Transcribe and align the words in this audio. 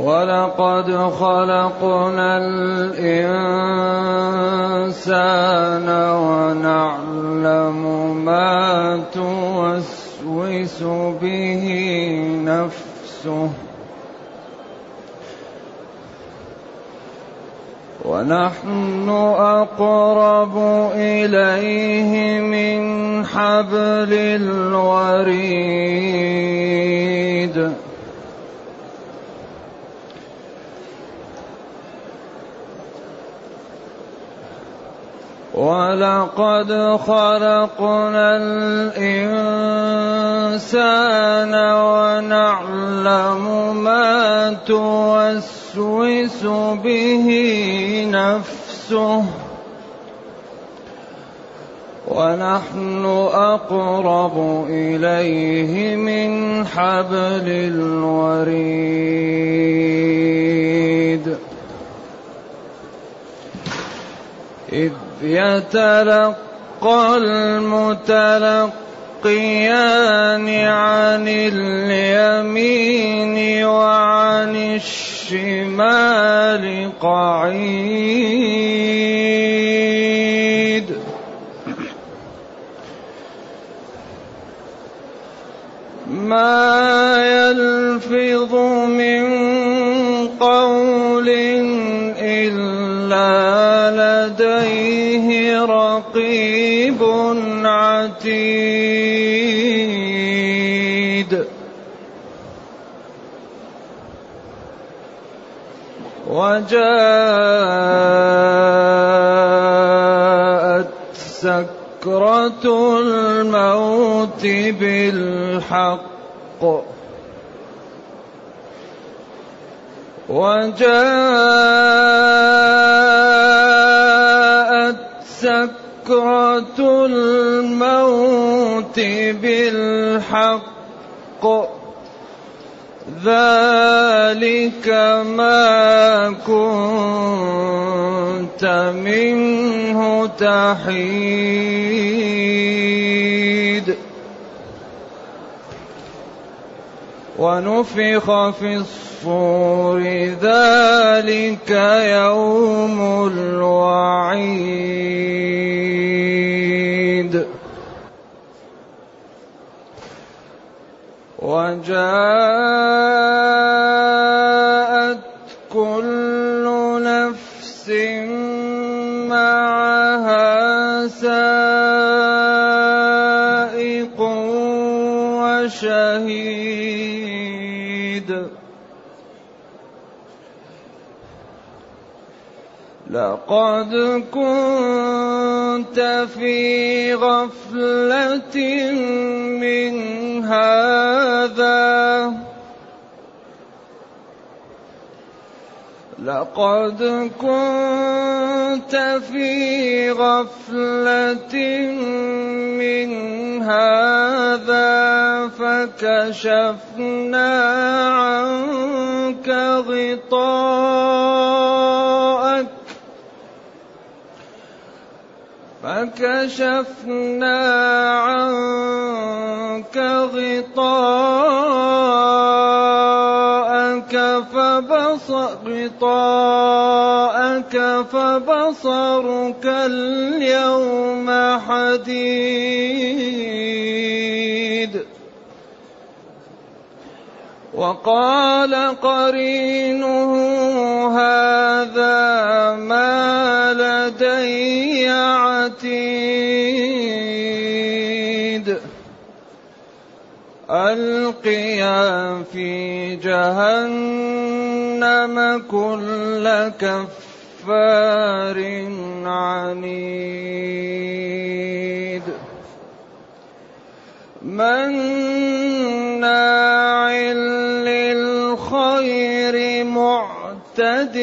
ولقد 0.00 0.88
خلقنا 1.20 2.38
الإنسان 2.38 3.48
ونعلم 6.24 7.80
ما 8.24 9.00
توسوس 9.12 10.82
به 11.22 11.64
نفسه 12.44 13.50
ونحن 18.04 19.08
أقرب 19.38 20.56
إليه 20.94 22.40
من 22.40 22.80
حبل 23.26 24.12
الوريد 24.12 25.80
ولقد 35.60 36.72
خلقنا 37.06 38.36
الإنسان 38.96 39.52
ونعلم 41.84 43.44
ما 43.84 44.56
توسوس 44.66 46.44
به 46.84 47.28
نفسه 48.10 49.24
ونحن 52.08 53.04
أقرب 53.34 54.66
إليه 54.70 55.96
من 55.96 56.66
حبل 56.66 57.48
الوريد 57.48 58.80
إذ 64.72 64.92
يتلقى 65.22 67.16
المتلقيان 67.16 68.70
عن 70.48 71.28
اليمين 71.28 72.56
وعن 73.64 74.56
الشمال 75.30 76.64
قعيد. 77.00 78.20
ما 86.10 87.16
يلفظ 87.26 88.54
من 88.88 89.22
قول 90.40 91.28
إلا 92.18 93.59
وجاءت 106.28 106.80
سكرة 111.14 112.64
الموت 112.98 114.42
بالحق. 114.80 116.10
وجاءت 120.28 120.90
سكرة 125.40 126.78
الموت 127.06 129.00
بالحق. 129.42 130.70
ذلك 133.24 134.09
ما 135.22 136.28
كنت 138.46 138.64
منه 138.96 140.26
تحيد. 140.26 141.90
ونفخ 147.38 148.50
في 148.50 148.76
الصور 148.76 150.00
ذلك 150.42 151.70
يوم 152.04 153.26
الوعيد. 153.26 154.80
وجاءت 161.38 162.89
وشهيد 175.70 176.90
لقد 183.10 184.22
كنت 184.32 186.00
في 186.34 187.14
غفلة 187.14 188.56
من 189.62 189.94
هذا. 190.44 191.70
لقد 196.30 197.02
كنت 197.40 198.94
في 199.32 200.10
غفلة 200.10 201.54
من 202.78 203.10
هذا 203.62 204.90
فكشفنا 205.58 207.50
عنك 208.08 209.48
غطاءك 209.88 210.70
فكشفنا 215.82 217.58
عنك 218.10 219.96
غطاءك 220.34 221.70
غطاءك 225.66 227.74
فبصرك 228.12 229.64
اليوم 229.64 231.28
حديد. 231.58 233.00
وقال 237.74 238.74
قرينه 239.00 240.32
هذا 241.18 242.20
ما 242.76 243.72
لدي 243.72 245.08
عتيد. 245.08 246.40
ألقيا 250.70 252.42
في 252.52 253.16
جهنم 253.16 254.19
كل 255.70 256.46
كفار 256.78 258.58
عنيد 259.24 260.50
مناع 264.42 265.90
للخير 267.88 269.56
معتد 269.84 271.18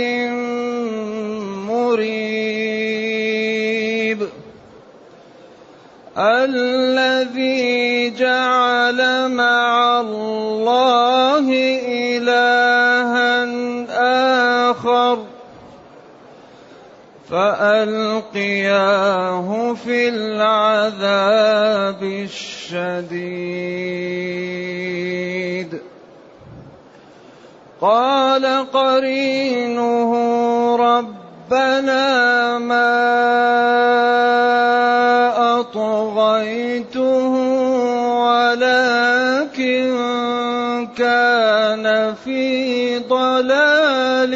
مريب 1.68 2.68
الذي 6.18 8.10
جعل 8.10 9.00
مع 9.32 10.00
الله 10.02 10.67
فألقياه 17.32 18.98
في 19.74 20.10
العذاب 20.10 22.04
الشديد. 22.04 23.88
قال 27.82 28.46
قرينه 28.72 30.12
ربنا 30.76 32.58
ما 32.58 32.98
أطغيته 35.60 37.28
ولكن 38.28 39.98
كان 40.98 42.16
في 42.26 43.00
ضلال 43.00 44.34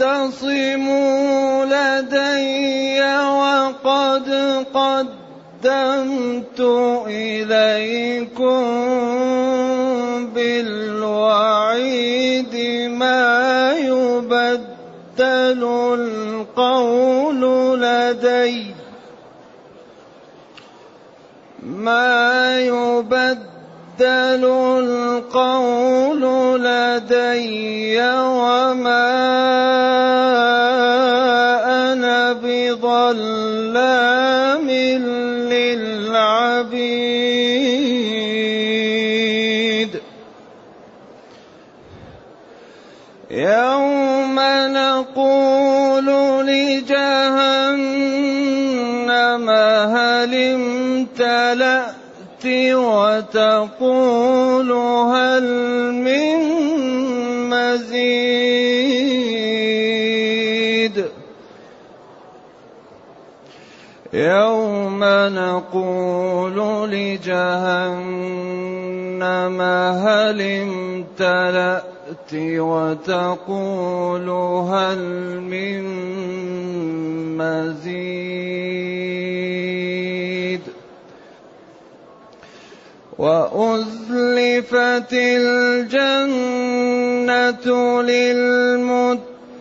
تختصموا 0.00 1.64
لدي 1.64 3.00
وقد 3.20 4.28
قدمت 4.74 6.60
إليكم 7.06 8.60
بالوعيد 10.34 12.54
ما 12.90 13.72
يبدل 13.78 15.62
القول 15.94 17.40
لدي 17.80 18.74
ما 21.62 22.60
يبدل 22.60 24.44
القول 24.80 26.22
لدي 26.64 28.00
وما 28.10 29.69
بظلام 33.12 34.70
للعبيد. 35.50 36.30
يوم 43.30 44.36
نقول 44.72 46.06
لجهنم 46.46 47.10
هل 49.94 50.34
امتلأت 50.54 51.94
وتقول 52.72 54.70
هل 55.12 55.69
يوم 64.20 65.00
نقول 65.34 66.90
لجهنم 66.90 68.00
هل 70.04 70.40
امتلأت 70.42 71.84
وتقول 72.34 74.28
هل 74.70 75.00
من 75.40 75.82
مزيد؟ 77.38 78.20
وأزلفت 83.18 85.12
الجنة 85.12 86.42
للمتقين 88.02 89.29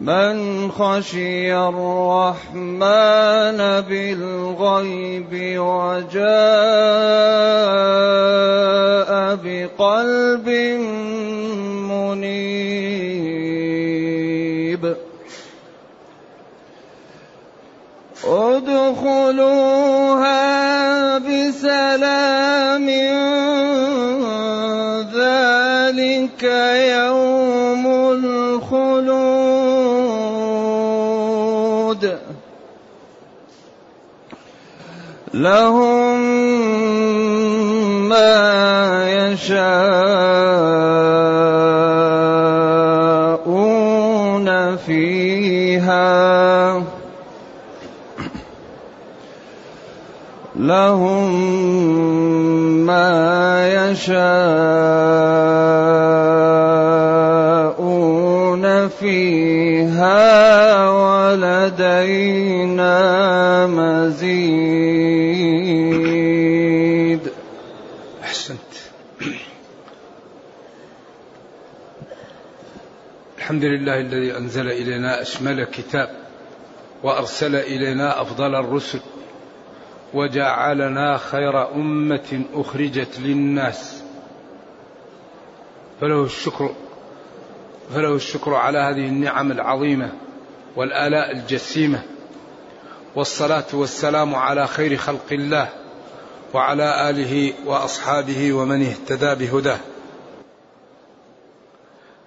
من 0.00 0.72
خشي 0.72 1.52
الرحمن 1.52 2.80
بالغيب 3.88 5.28
وجاء 5.60 6.30
بقلب 9.44 10.48
منيب. 11.92 12.44
ادخلوها 18.24 19.58
بسلام 21.18 23.09
لهم 35.40 36.20
ما 38.08 39.32
يشاءون 39.32 39.56
فيها. 44.76 46.82
لهم 50.56 51.30
ما 52.86 53.10
يشاءون 53.90 54.30
فيها. 58.88 60.40
ولدينا 61.30 62.96
مزيد 63.66 65.19
أحسنت. 68.50 69.30
الحمد 73.38 73.64
لله 73.64 74.00
الذي 74.00 74.36
أنزل 74.36 74.68
إلينا 74.68 75.22
أشمل 75.22 75.64
كتاب 75.64 76.10
وأرسل 77.02 77.56
إلينا 77.56 78.20
أفضل 78.22 78.54
الرسل 78.54 79.00
وجعلنا 80.14 81.16
خير 81.16 81.74
أمة 81.74 82.42
أخرجت 82.54 83.20
للناس. 83.20 84.02
فله 86.00 86.24
الشكر 86.24 86.74
فله 87.94 88.14
الشكر 88.14 88.54
على 88.54 88.78
هذه 88.78 89.08
النعم 89.08 89.52
العظيمة 89.52 90.12
والآلاء 90.76 91.32
الجسيمة 91.32 92.02
والصلاة 93.14 93.66
والسلام 93.72 94.34
على 94.34 94.66
خير 94.66 94.96
خلق 94.96 95.32
الله. 95.32 95.68
وعلى 96.54 97.10
آله 97.10 97.52
وأصحابه 97.66 98.52
ومن 98.52 98.86
اهتدى 98.86 99.34
بهداه. 99.34 99.78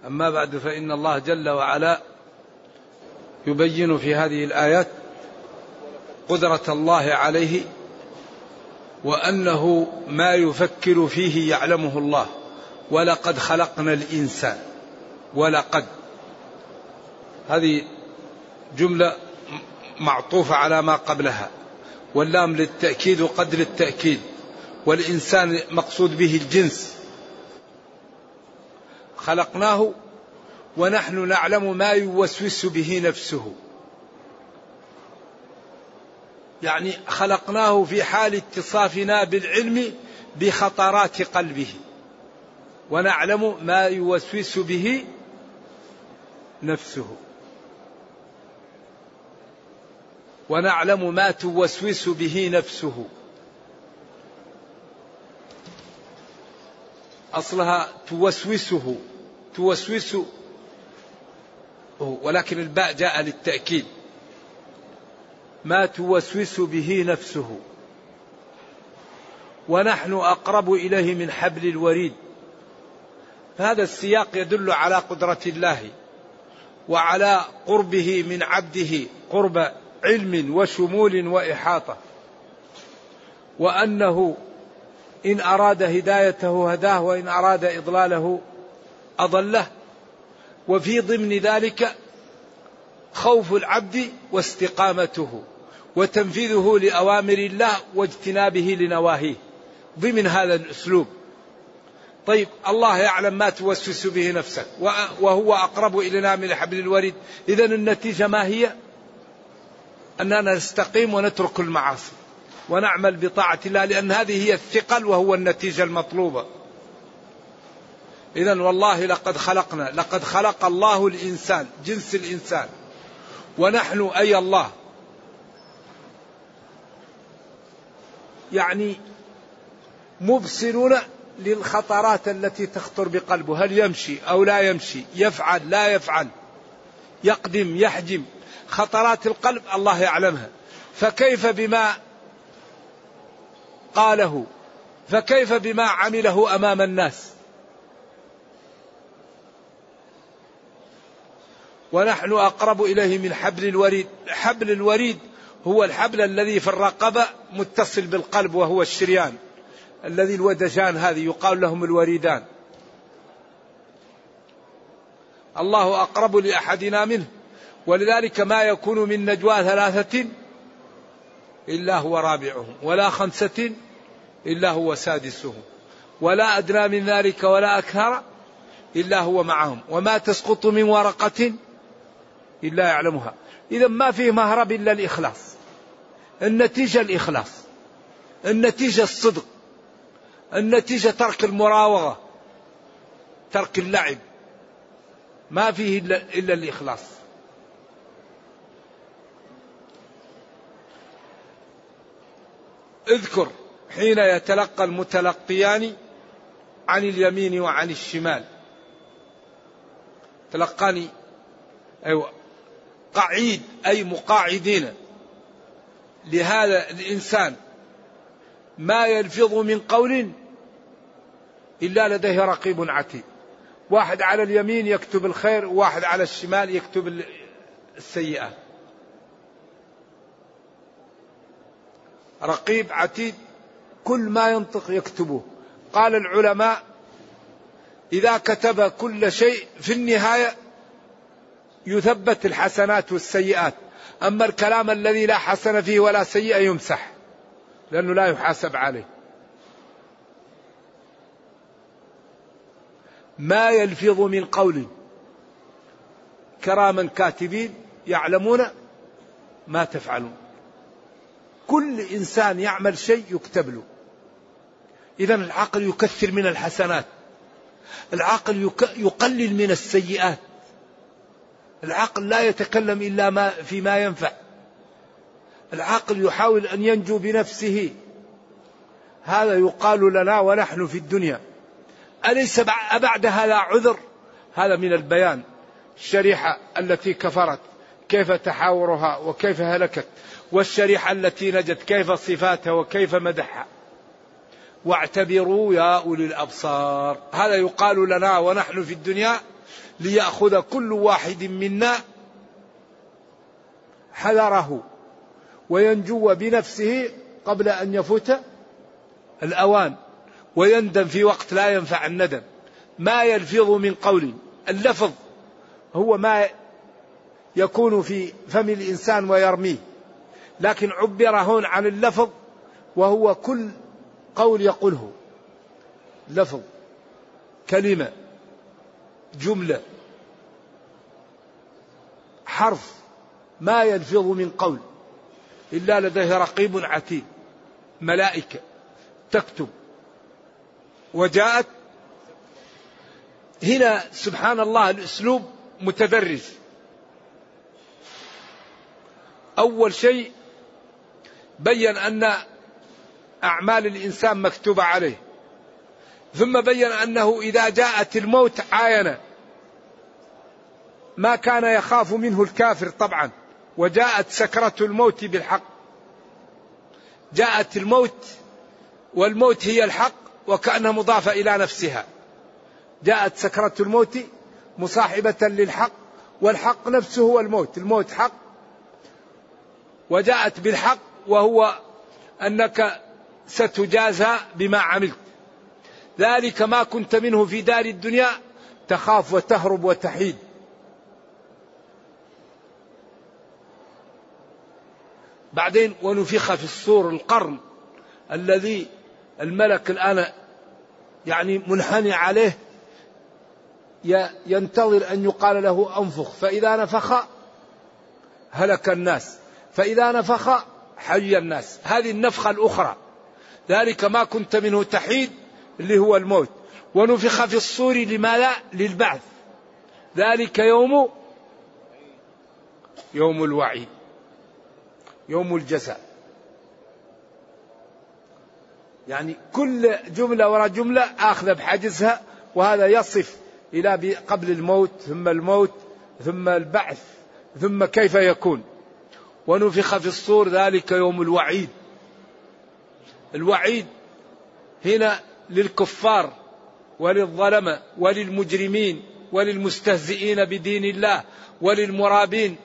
أما 0.08 0.30
بعد 0.30 0.58
فإن 0.58 0.92
الله 0.92 1.20
جل 1.20 1.50
وعلا 1.50 2.02
يبين 3.48 3.98
في 3.98 4.16
هذه 4.16 4.44
الآيات 4.44 4.88
قدرة 6.30 6.62
الله 6.70 7.14
عليه 7.14 7.62
وأنه 9.04 9.88
ما 10.08 10.34
يفكر 10.34 11.08
فيه 11.08 11.50
يعلمه 11.50 11.98
الله. 11.98 12.26
ولقد 12.92 13.38
خلقنا 13.38 13.94
الإنسان. 13.94 14.58
ولقد. 15.34 15.86
هذه 17.50 17.82
جملة 18.78 19.16
معطوفة 20.00 20.56
على 20.56 20.82
ما 20.82 20.96
قبلها. 20.96 21.50
واللام 22.16 22.56
للتأكيد 22.56 23.22
وقد 23.22 23.56
للتأكيد 23.56 24.20
والإنسان 24.86 25.60
مقصود 25.72 26.18
به 26.18 26.40
الجنس. 26.44 26.96
خلقناه 29.18 29.92
ونحن 30.78 31.28
نعلم 31.28 31.78
ما 31.78 31.90
يوسوس 31.90 32.66
به 32.66 33.02
نفسه. 33.06 33.54
يعني 36.64 36.94
خلقناه 37.08 37.84
في 37.84 38.04
حال 38.04 38.36
اتصافنا 38.36 39.24
بالعلم 39.24 39.94
بخطرات 40.42 41.22
قلبه. 41.22 41.74
ونعلم 42.92 43.66
ما 43.66 43.84
يوسوس 43.86 44.60
به 44.60 45.06
نفسه. 46.64 47.06
ونعلم 50.54 51.14
ما 51.14 51.32
توسوس 51.32 52.10
به 52.10 52.50
نفسه. 52.54 53.06
أصلها 57.34 57.88
توسوسه 58.08 58.96
توسوس. 59.56 60.18
ولكن 62.00 62.60
الباء 62.60 62.94
جاء 62.94 63.22
للتأكيد. 63.22 63.86
ما 65.66 65.86
توسوس 65.86 66.60
به 66.60 67.04
نفسه. 67.08 67.60
ونحن 69.70 70.14
أقرب 70.14 70.74
إليه 70.74 71.16
من 71.16 71.32
حبل 71.32 71.68
الوريد. 71.68 72.14
هذا 73.58 73.84
السياق 73.84 74.28
يدل 74.34 74.72
على 74.72 74.96
قدرة 74.96 75.40
الله 75.46 75.90
وعلى 76.90 77.42
قربه 77.66 78.24
من 78.24 78.44
عبده 78.44 79.00
قرب 79.30 79.83
علم 80.04 80.56
وشمول 80.56 81.28
وإحاطة. 81.28 81.98
وأنه 83.60 84.38
إن 85.26 85.42
أراد 85.42 85.84
هدايته 85.84 86.72
هداه 86.72 87.02
وإن 87.02 87.28
أراد 87.28 87.66
إضلاله 87.66 88.42
أضله. 89.20 89.68
وفي 90.68 91.00
ضمن 91.00 91.38
ذلك 91.38 91.96
خوف 93.14 93.54
العبد 93.54 94.10
واستقامته 94.32 95.44
وتنفيذه 95.96 96.80
لأوامر 96.82 97.34
الله 97.34 97.72
واجتنابه 97.96 98.78
لنواهيه. 98.80 99.36
ضمن 100.00 100.28
هذا 100.28 100.56
الأسلوب. 100.56 101.08
طيب 102.28 102.48
الله 102.68 102.98
يعلم 102.98 103.34
ما 103.34 103.50
توسوس 103.50 104.08
به 104.08 104.32
نفسك. 104.32 104.66
وهو 105.22 105.54
أقرب 105.54 106.00
إلينا 106.00 106.36
من 106.36 106.56
حبل 106.56 106.80
الوريد. 106.80 107.14
اذا 107.50 107.66
النتيجة 107.66 108.28
ما 108.28 108.46
هي؟ 108.46 108.74
أننا 110.22 110.56
نستقيم 110.56 111.14
ونترك 111.14 111.60
المعاصي 111.60 112.12
ونعمل 112.70 113.18
بطاعة 113.18 113.60
الله 113.66 113.86
لأن 113.86 114.12
هذه 114.12 114.46
هي 114.46 114.54
الثقل 114.54 115.06
وهو 115.06 115.34
النتيجة 115.34 115.84
المطلوبة. 115.84 116.46
اذا 118.36 118.62
والله 118.62 119.06
لقد 119.06 119.38
خلقنا 119.38 119.92
لقد 119.94 120.24
خلق 120.24 120.66
الله 120.66 121.08
الإنسان 121.08 121.68
جنس 121.86 122.16
الإنسان. 122.16 122.68
ونحن 123.58 124.02
أي 124.02 124.38
الله. 124.38 124.72
يعني 128.54 128.96
مبصرون 130.22 130.98
للخطرات 131.40 132.28
التي 132.28 132.66
تخطر 132.66 133.08
بقلبه 133.08 133.66
هل 133.66 133.78
يمشي 133.80 134.18
أو 134.30 134.44
لا 134.44 134.60
يمشي 134.60 135.04
يفعل 135.16 135.70
لا 135.70 135.88
يفعل 135.88 136.28
يقدم 137.24 137.76
يحجم. 137.78 138.24
خطرات 138.74 139.28
القلب 139.28 139.62
الله 139.74 140.02
يعلمها. 140.02 140.50
فكيف 140.96 141.46
بما 141.46 141.94
قاله؟ 143.96 144.46
فكيف 145.10 145.54
بما 145.54 145.84
عمله 145.84 146.56
أمام 146.56 146.82
الناس؟ 146.82 147.30
ونحن 151.92 152.32
أقرب 152.32 152.82
إليه 152.82 153.18
من 153.18 153.34
حبل 153.34 153.68
الوريد. 153.68 154.08
حبل 154.28 154.72
الوريد 154.72 155.20
هو 155.68 155.84
الحبل 155.84 156.22
الذي 156.22 156.60
في 156.60 156.68
الرقبة 156.68 157.26
متصل 157.54 158.02
بالقلب 158.02 158.56
وهو 158.56 158.82
الشريان. 158.82 159.36
الذي 160.06 160.36
الودجان 160.36 160.98
هذه 160.98 161.26
يقال 161.26 161.62
لهم 161.62 161.84
الوريدان. 161.84 162.44
الله 165.60 166.02
أقرب 166.02 166.36
لأحدنا 166.36 167.06
منه. 167.06 167.26
ولذلك 167.88 168.40
ما 168.40 168.64
يكون 168.64 169.10
من 169.10 169.26
نجوى 169.26 169.56
ثلاثة 169.56 170.26
إلا 171.70 171.98
هو 171.98 172.18
رابعهم 172.18 172.76
ولا 172.84 173.10
خمسة 173.10 173.72
إلا 174.46 174.70
هو 174.70 174.96
سادسهم 174.96 175.62
ولا 176.22 176.58
أدنى 176.58 176.88
من 176.88 177.06
ذلك 177.06 177.44
ولا 177.44 177.78
أكثر 177.78 178.22
إلا 178.96 179.20
هو 179.20 179.44
معهم 179.44 179.80
وما 179.90 180.18
تسقط 180.18 180.66
من 180.66 180.84
ورقة 180.84 181.54
إلا 182.64 182.88
يعلمها. 182.88 183.34
إذا 183.72 183.88
ما 183.88 184.12
فيه 184.12 184.32
مهرب 184.32 184.72
إلا 184.72 184.92
الإخلاص 184.92 185.56
النتيجة 186.42 187.02
الإخلاص 187.02 187.52
النتيجة 188.46 189.04
الصدق 189.04 189.46
النتيجة 190.54 191.10
ترك 191.10 191.44
المراوغة 191.44 192.20
ترك 193.52 193.80
اللعب 193.80 194.18
ما 195.52 195.72
فيه 195.72 196.00
إلا, 196.00 196.22
إلا 196.34 196.54
الإخلاص. 196.54 197.13
اذكر 203.08 203.52
حين 203.90 204.18
يتلقى 204.20 204.84
المتلقيان 204.84 205.94
عن 206.88 207.04
اليمين 207.04 207.62
وعن 207.62 207.90
الشمال. 207.90 208.44
تلقاني 210.52 211.08
أيوة 212.06 212.32
قعيد 213.14 213.62
أي 213.88 214.04
مقاعدين. 214.04 214.94
لهذا 216.26 216.90
الإنسان 216.90 217.56
ما 218.78 219.08
يلفظ 219.08 219.54
من 219.54 219.80
قول 219.80 220.32
إلا 221.82 222.08
لديه 222.08 222.46
رقيب 222.46 222.90
عتيد. 222.90 223.24
واحد 223.90 224.22
على 224.22 224.44
اليمين 224.44 224.88
يكتب 224.88 225.26
الخير 225.26 225.66
وواحد 225.66 226.04
على 226.04 226.24
الشمال 226.24 226.76
يكتب 226.76 227.24
السيئات. 227.98 228.63
رقيب 232.44 232.88
عتيد 232.92 233.36
كل 234.04 234.20
ما 234.20 234.50
ينطق 234.50 234.84
يكتبه. 234.90 235.42
قال 235.94 236.16
العلماء 236.16 236.84
إذا 238.14 238.38
كتب 238.38 238.88
كل 238.88 239.32
شيء 239.32 239.68
في 239.80 239.94
النهاية 239.94 240.56
يثبت 241.86 242.46
الحسنات 242.46 243.12
والسيئات. 243.12 243.74
أما 244.24 244.46
الكلام 244.46 244.90
الذي 244.90 245.26
لا 245.26 245.38
حسن 245.38 245.82
فيه 245.82 246.00
ولا 246.00 246.24
سيئة 246.24 246.58
يمسح 246.58 247.12
لأنه 247.92 248.14
لا 248.14 248.26
يحاسب 248.26 248.76
عليه. 248.76 249.06
ما 253.40 253.70
يلفظ 253.70 254.22
من 254.22 254.46
قول 254.46 254.88
كراما 256.64 257.04
كاتبين 257.04 257.74
يعلمون 258.08 258.66
ما 259.68 259.84
تفعلون. 259.84 260.43
كل 261.68 262.02
إنسان 262.02 262.60
يعمل 262.60 262.98
شيء 262.98 263.24
يكتب 263.32 263.70
له. 263.70 263.84
اذا 265.20 265.36
العقل 265.36 265.84
يكثر 265.84 266.32
من 266.32 266.48
الحسنات. 266.48 267.06
العقل 268.14 268.72
يقلل 268.98 269.56
من 269.56 269.72
السيئات. 269.72 270.40
العقل 271.84 272.30
لا 272.30 272.42
يتكلم 272.42 273.02
إلا 273.02 273.30
ما 273.30 273.50
فيما 273.50 274.04
ينفع. 274.04 274.32
العقل 275.74 276.26
يحاول 276.26 276.68
أن 276.68 276.84
ينجو 276.84 277.18
بنفسه. 277.18 277.90
هذا 279.24 279.60
يقال 279.60 280.14
لنا 280.14 280.40
ونحن 280.40 280.88
في 280.88 280.98
الدنيا. 280.98 281.40
أليس 282.28 282.60
بعد 282.60 283.26
هذا 283.26 283.56
عذر؟ 283.56 284.00
هذا 284.56 284.76
من 284.76 284.94
البيان. 284.94 285.42
الشريحة 285.98 286.60
التي 286.78 287.14
كفرت. 287.14 287.60
كيف 288.10 288.32
تحاورها 288.32 289.18
وكيف 289.18 289.62
هلكت؟ 289.62 290.08
والشريحة 290.54 291.12
التي 291.12 291.52
نجت 291.52 291.84
كيف 291.84 292.12
صفاتها 292.12 292.72
وكيف 292.72 293.16
مدحها. 293.16 293.66
واعتبروا 294.86 295.74
يا 295.74 295.98
أولي 295.98 296.26
الأبصار. 296.26 297.18
هذا 297.32 297.56
يقال 297.56 298.10
لنا 298.10 298.38
ونحن 298.38 298.84
في 298.84 298.94
الدنيا 298.94 299.40
ليأخذ 300.00 300.62
كل 300.62 300.92
واحد 300.92 301.44
منا 301.44 301.94
حذره 304.14 304.84
وينجو 305.70 306.36
بنفسه 306.36 307.10
قبل 307.46 307.70
أن 307.70 307.94
يفوت 307.94 308.32
الأوان 309.44 309.96
ويندم 310.56 311.06
في 311.06 311.24
وقت 311.24 311.54
لا 311.54 311.74
ينفع 311.74 312.06
الندم. 312.06 312.42
ما 313.00 313.24
يلفظ 313.24 313.70
من 313.72 313.94
قول. 313.94 314.34
اللفظ 314.70 315.12
هو 315.96 316.18
ما 316.18 316.46
يكون 317.56 318.02
في 318.02 318.34
فم 318.50 318.70
الإنسان 318.70 319.30
ويرميه. 319.30 319.93
لكن 320.60 320.92
عبر 320.92 321.38
هون 321.38 321.66
عن 321.66 321.86
اللفظ 321.86 322.30
وهو 322.96 323.36
كل 323.36 323.70
قول 324.36 324.62
يقوله. 324.62 325.12
لفظ 326.30 326.60
كلمة 327.70 328.12
جملة 329.42 329.82
حرف 332.46 332.94
ما 333.62 333.84
يلفظ 333.84 334.26
من 334.26 334.50
قول. 334.50 334.80
إلا 335.74 336.00
لديه 336.00 336.38
رقيب 336.38 336.78
عتيد 336.78 337.24
ملائكة 338.02 338.60
تكتب. 339.32 339.68
وجاءت 341.14 341.66
هنا 343.64 344.04
سبحان 344.12 344.60
الله 344.60 344.90
الأسلوب 344.90 345.42
متدرج. 345.82 346.42
أول 349.60 349.94
شيء 349.94 350.32
بين 351.60 351.98
أن 351.98 352.34
أعمال 353.44 353.88
الإنسان 353.88 354.42
مكتوبة 354.42 354.84
عليه. 354.84 355.22
ثم 356.36 356.62
بين 356.62 356.92
أنه 356.92 357.42
إذا 357.42 357.70
جاءت 357.70 358.18
الموت 358.18 358.62
عاين. 358.72 359.16
ما 361.18 361.36
كان 361.36 361.64
يخاف 361.64 362.14
منه 362.14 362.44
الكافر 362.44 362.90
طبعا. 362.90 363.30
وجاءت 363.78 364.30
سكرة 364.30 364.74
الموت 364.82 365.26
بالحق. 365.26 365.64
جاءت 367.34 367.78
الموت 367.78 368.26
والموت 369.14 369.68
هي 369.68 369.84
الحق 369.84 370.14
وكأنها 370.48 370.92
مضافة 370.92 371.32
إلى 371.32 371.58
نفسها. 371.58 372.06
جاءت 373.04 373.38
سكرة 373.38 373.74
الموت 373.80 374.18
مصاحبة 374.78 375.36
للحق 375.42 375.92
والحق 376.42 376.88
نفسه 376.88 377.22
هو 377.22 377.40
الموت. 377.40 377.78
الموت 377.78 378.12
حق. 378.12 378.32
وجاءت 380.10 380.60
بالحق 380.60 381.13
وهو 381.28 381.74
أنك 382.42 383.02
ستجازى 383.48 384.36
بما 384.56 384.78
عملت. 384.78 385.18
ذلك 386.20 386.62
ما 386.62 386.84
كنت 386.84 387.16
منه 387.16 387.46
في 387.46 387.62
دار 387.62 387.86
الدنيا 387.86 388.28
تخاف 388.88 389.34
وتهرب 389.34 389.84
وتحيد. 389.84 390.36
بعدين 395.54 395.96
ونفخ 396.02 396.54
في 396.54 396.64
الصور 396.64 397.10
القرن 397.10 397.58
الذي 398.32 398.88
الملك 399.42 399.92
الآن 399.92 400.26
يعني 401.26 401.58
منحني 401.68 402.14
عليه 402.14 402.58
ينتظر 404.48 405.12
أن 405.12 405.24
يقال 405.24 405.64
له 405.64 406.00
أنفخ. 406.00 406.32
فإذا 406.32 406.76
نفخ 406.76 407.26
هلك 408.52 408.90
الناس. 408.90 409.38
فإذا 409.74 410.12
نفخ 410.12 410.66
حي 410.98 411.38
الناس. 411.38 411.80
هذه 411.84 412.12
النفخة 412.12 412.50
الأخرى. 412.50 412.96
ذلك 413.70 414.04
ما 414.06 414.24
كنت 414.24 414.56
منه 414.56 414.84
تحيد 414.84 415.32
اللي 415.80 415.98
هو 415.98 416.18
الموت. 416.18 416.50
ونفخ 416.96 417.46
في 417.46 417.56
الصور 417.56 417.96
لماذا 417.96 418.52
للبعث. 418.74 419.22
ذلك 420.18 420.60
يوم 420.60 421.10
يوم 423.14 423.44
الوعيد 423.44 423.88
يوم 425.30 425.56
الجزاء. 425.56 426.00
يعني 429.08 429.36
كل 429.54 429.96
جملة 430.16 430.50
وراء 430.50 430.68
جملة 430.68 431.02
آخذ 431.20 431.56
بحجزها 431.56 432.22
وهذا 432.56 432.88
يصف 432.88 433.38
إلى 433.74 434.16
قبل 434.16 434.52
الموت 434.52 434.92
ثم 435.08 435.28
الموت 435.28 435.74
ثم 436.26 436.50
البعث 436.50 437.04
ثم 437.60 437.86
كيف 437.86 438.14
يكون. 438.16 438.64
ونفخ 439.48 439.98
في 439.98 440.08
الصور 440.08 440.50
ذلك 440.50 440.92
يوم 440.92 441.22
الوعيد. 441.22 441.70
الوعيد 443.36 443.86
هنا 444.86 445.20
للكفار 445.50 446.34
وللظلمة 447.00 447.80
وللمجرمين 447.98 449.04
وللمستهزئين 449.32 450.46
بدين 450.46 450.86
الله 450.86 451.24
وللمرابين 451.62 452.56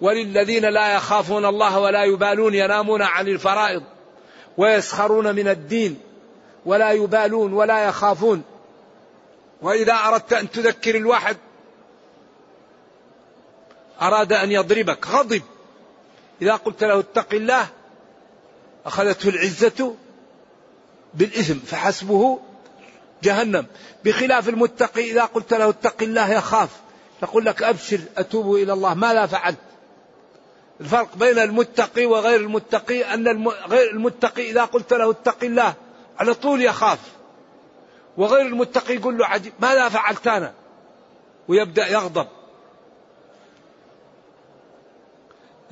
وللذين 0.00 0.64
لا 0.64 0.94
يخافون 0.94 1.44
الله 1.44 1.78
ولا 1.78 2.04
يبالون 2.04 2.54
ينامون 2.54 3.02
عن 3.02 3.28
الفرائض 3.28 3.82
ويسخرون 4.56 5.34
من 5.34 5.48
الدين 5.48 6.00
ولا 6.66 6.90
يبالون 6.92 7.52
ولا 7.52 7.84
يخافون. 7.84 8.42
وإذا 9.62 9.92
أردت 9.92 10.32
أن 10.32 10.50
تذكر 10.50 10.96
الواحد 10.96 11.36
أراد 14.02 14.32
أن 14.32 14.52
يضربك 14.52 15.06
غضب. 15.08 15.42
إذا 16.42 16.56
قلت 16.56 16.84
له 16.84 16.98
اتق 16.98 17.34
الله 17.34 17.66
أخذته 18.86 19.28
العزة 19.28 19.94
بالإثم 21.14 21.58
فحسبه 21.58 22.40
جهنم. 23.22 23.66
بخلاف 24.04 24.48
المتقي 24.48 25.10
إذا 25.10 25.24
قلت 25.24 25.54
له 25.54 25.68
اتق 25.68 26.02
الله 26.02 26.32
يخاف. 26.32 26.68
يقول 27.22 27.44
لك 27.44 27.62
أبشر 27.62 28.00
أتوب 28.18 28.54
إلى 28.54 28.72
الله. 28.72 28.94
ماذا 28.94 29.26
فعلت. 29.26 29.58
الفرق 30.80 31.16
بين 31.16 31.38
المتقي 31.38 32.06
وغير 32.06 32.40
المتقي 32.40 33.14
أن 33.14 33.48
غير 33.48 33.90
المتقي 33.90 34.50
إذا 34.50 34.64
قلت 34.64 34.92
له 34.92 35.10
اتق 35.10 35.44
الله 35.44 35.74
على 36.18 36.34
طول 36.34 36.62
يخاف. 36.62 36.98
وغير 38.16 38.46
المتقي 38.46 38.94
يقول 38.94 39.18
له 39.18 39.26
عجيب 39.26 39.52
ماذا 39.60 39.88
فعلت 39.88 40.26
أنا. 40.26 40.52
ويبدأ 41.48 41.88
يغضب. 41.88 42.26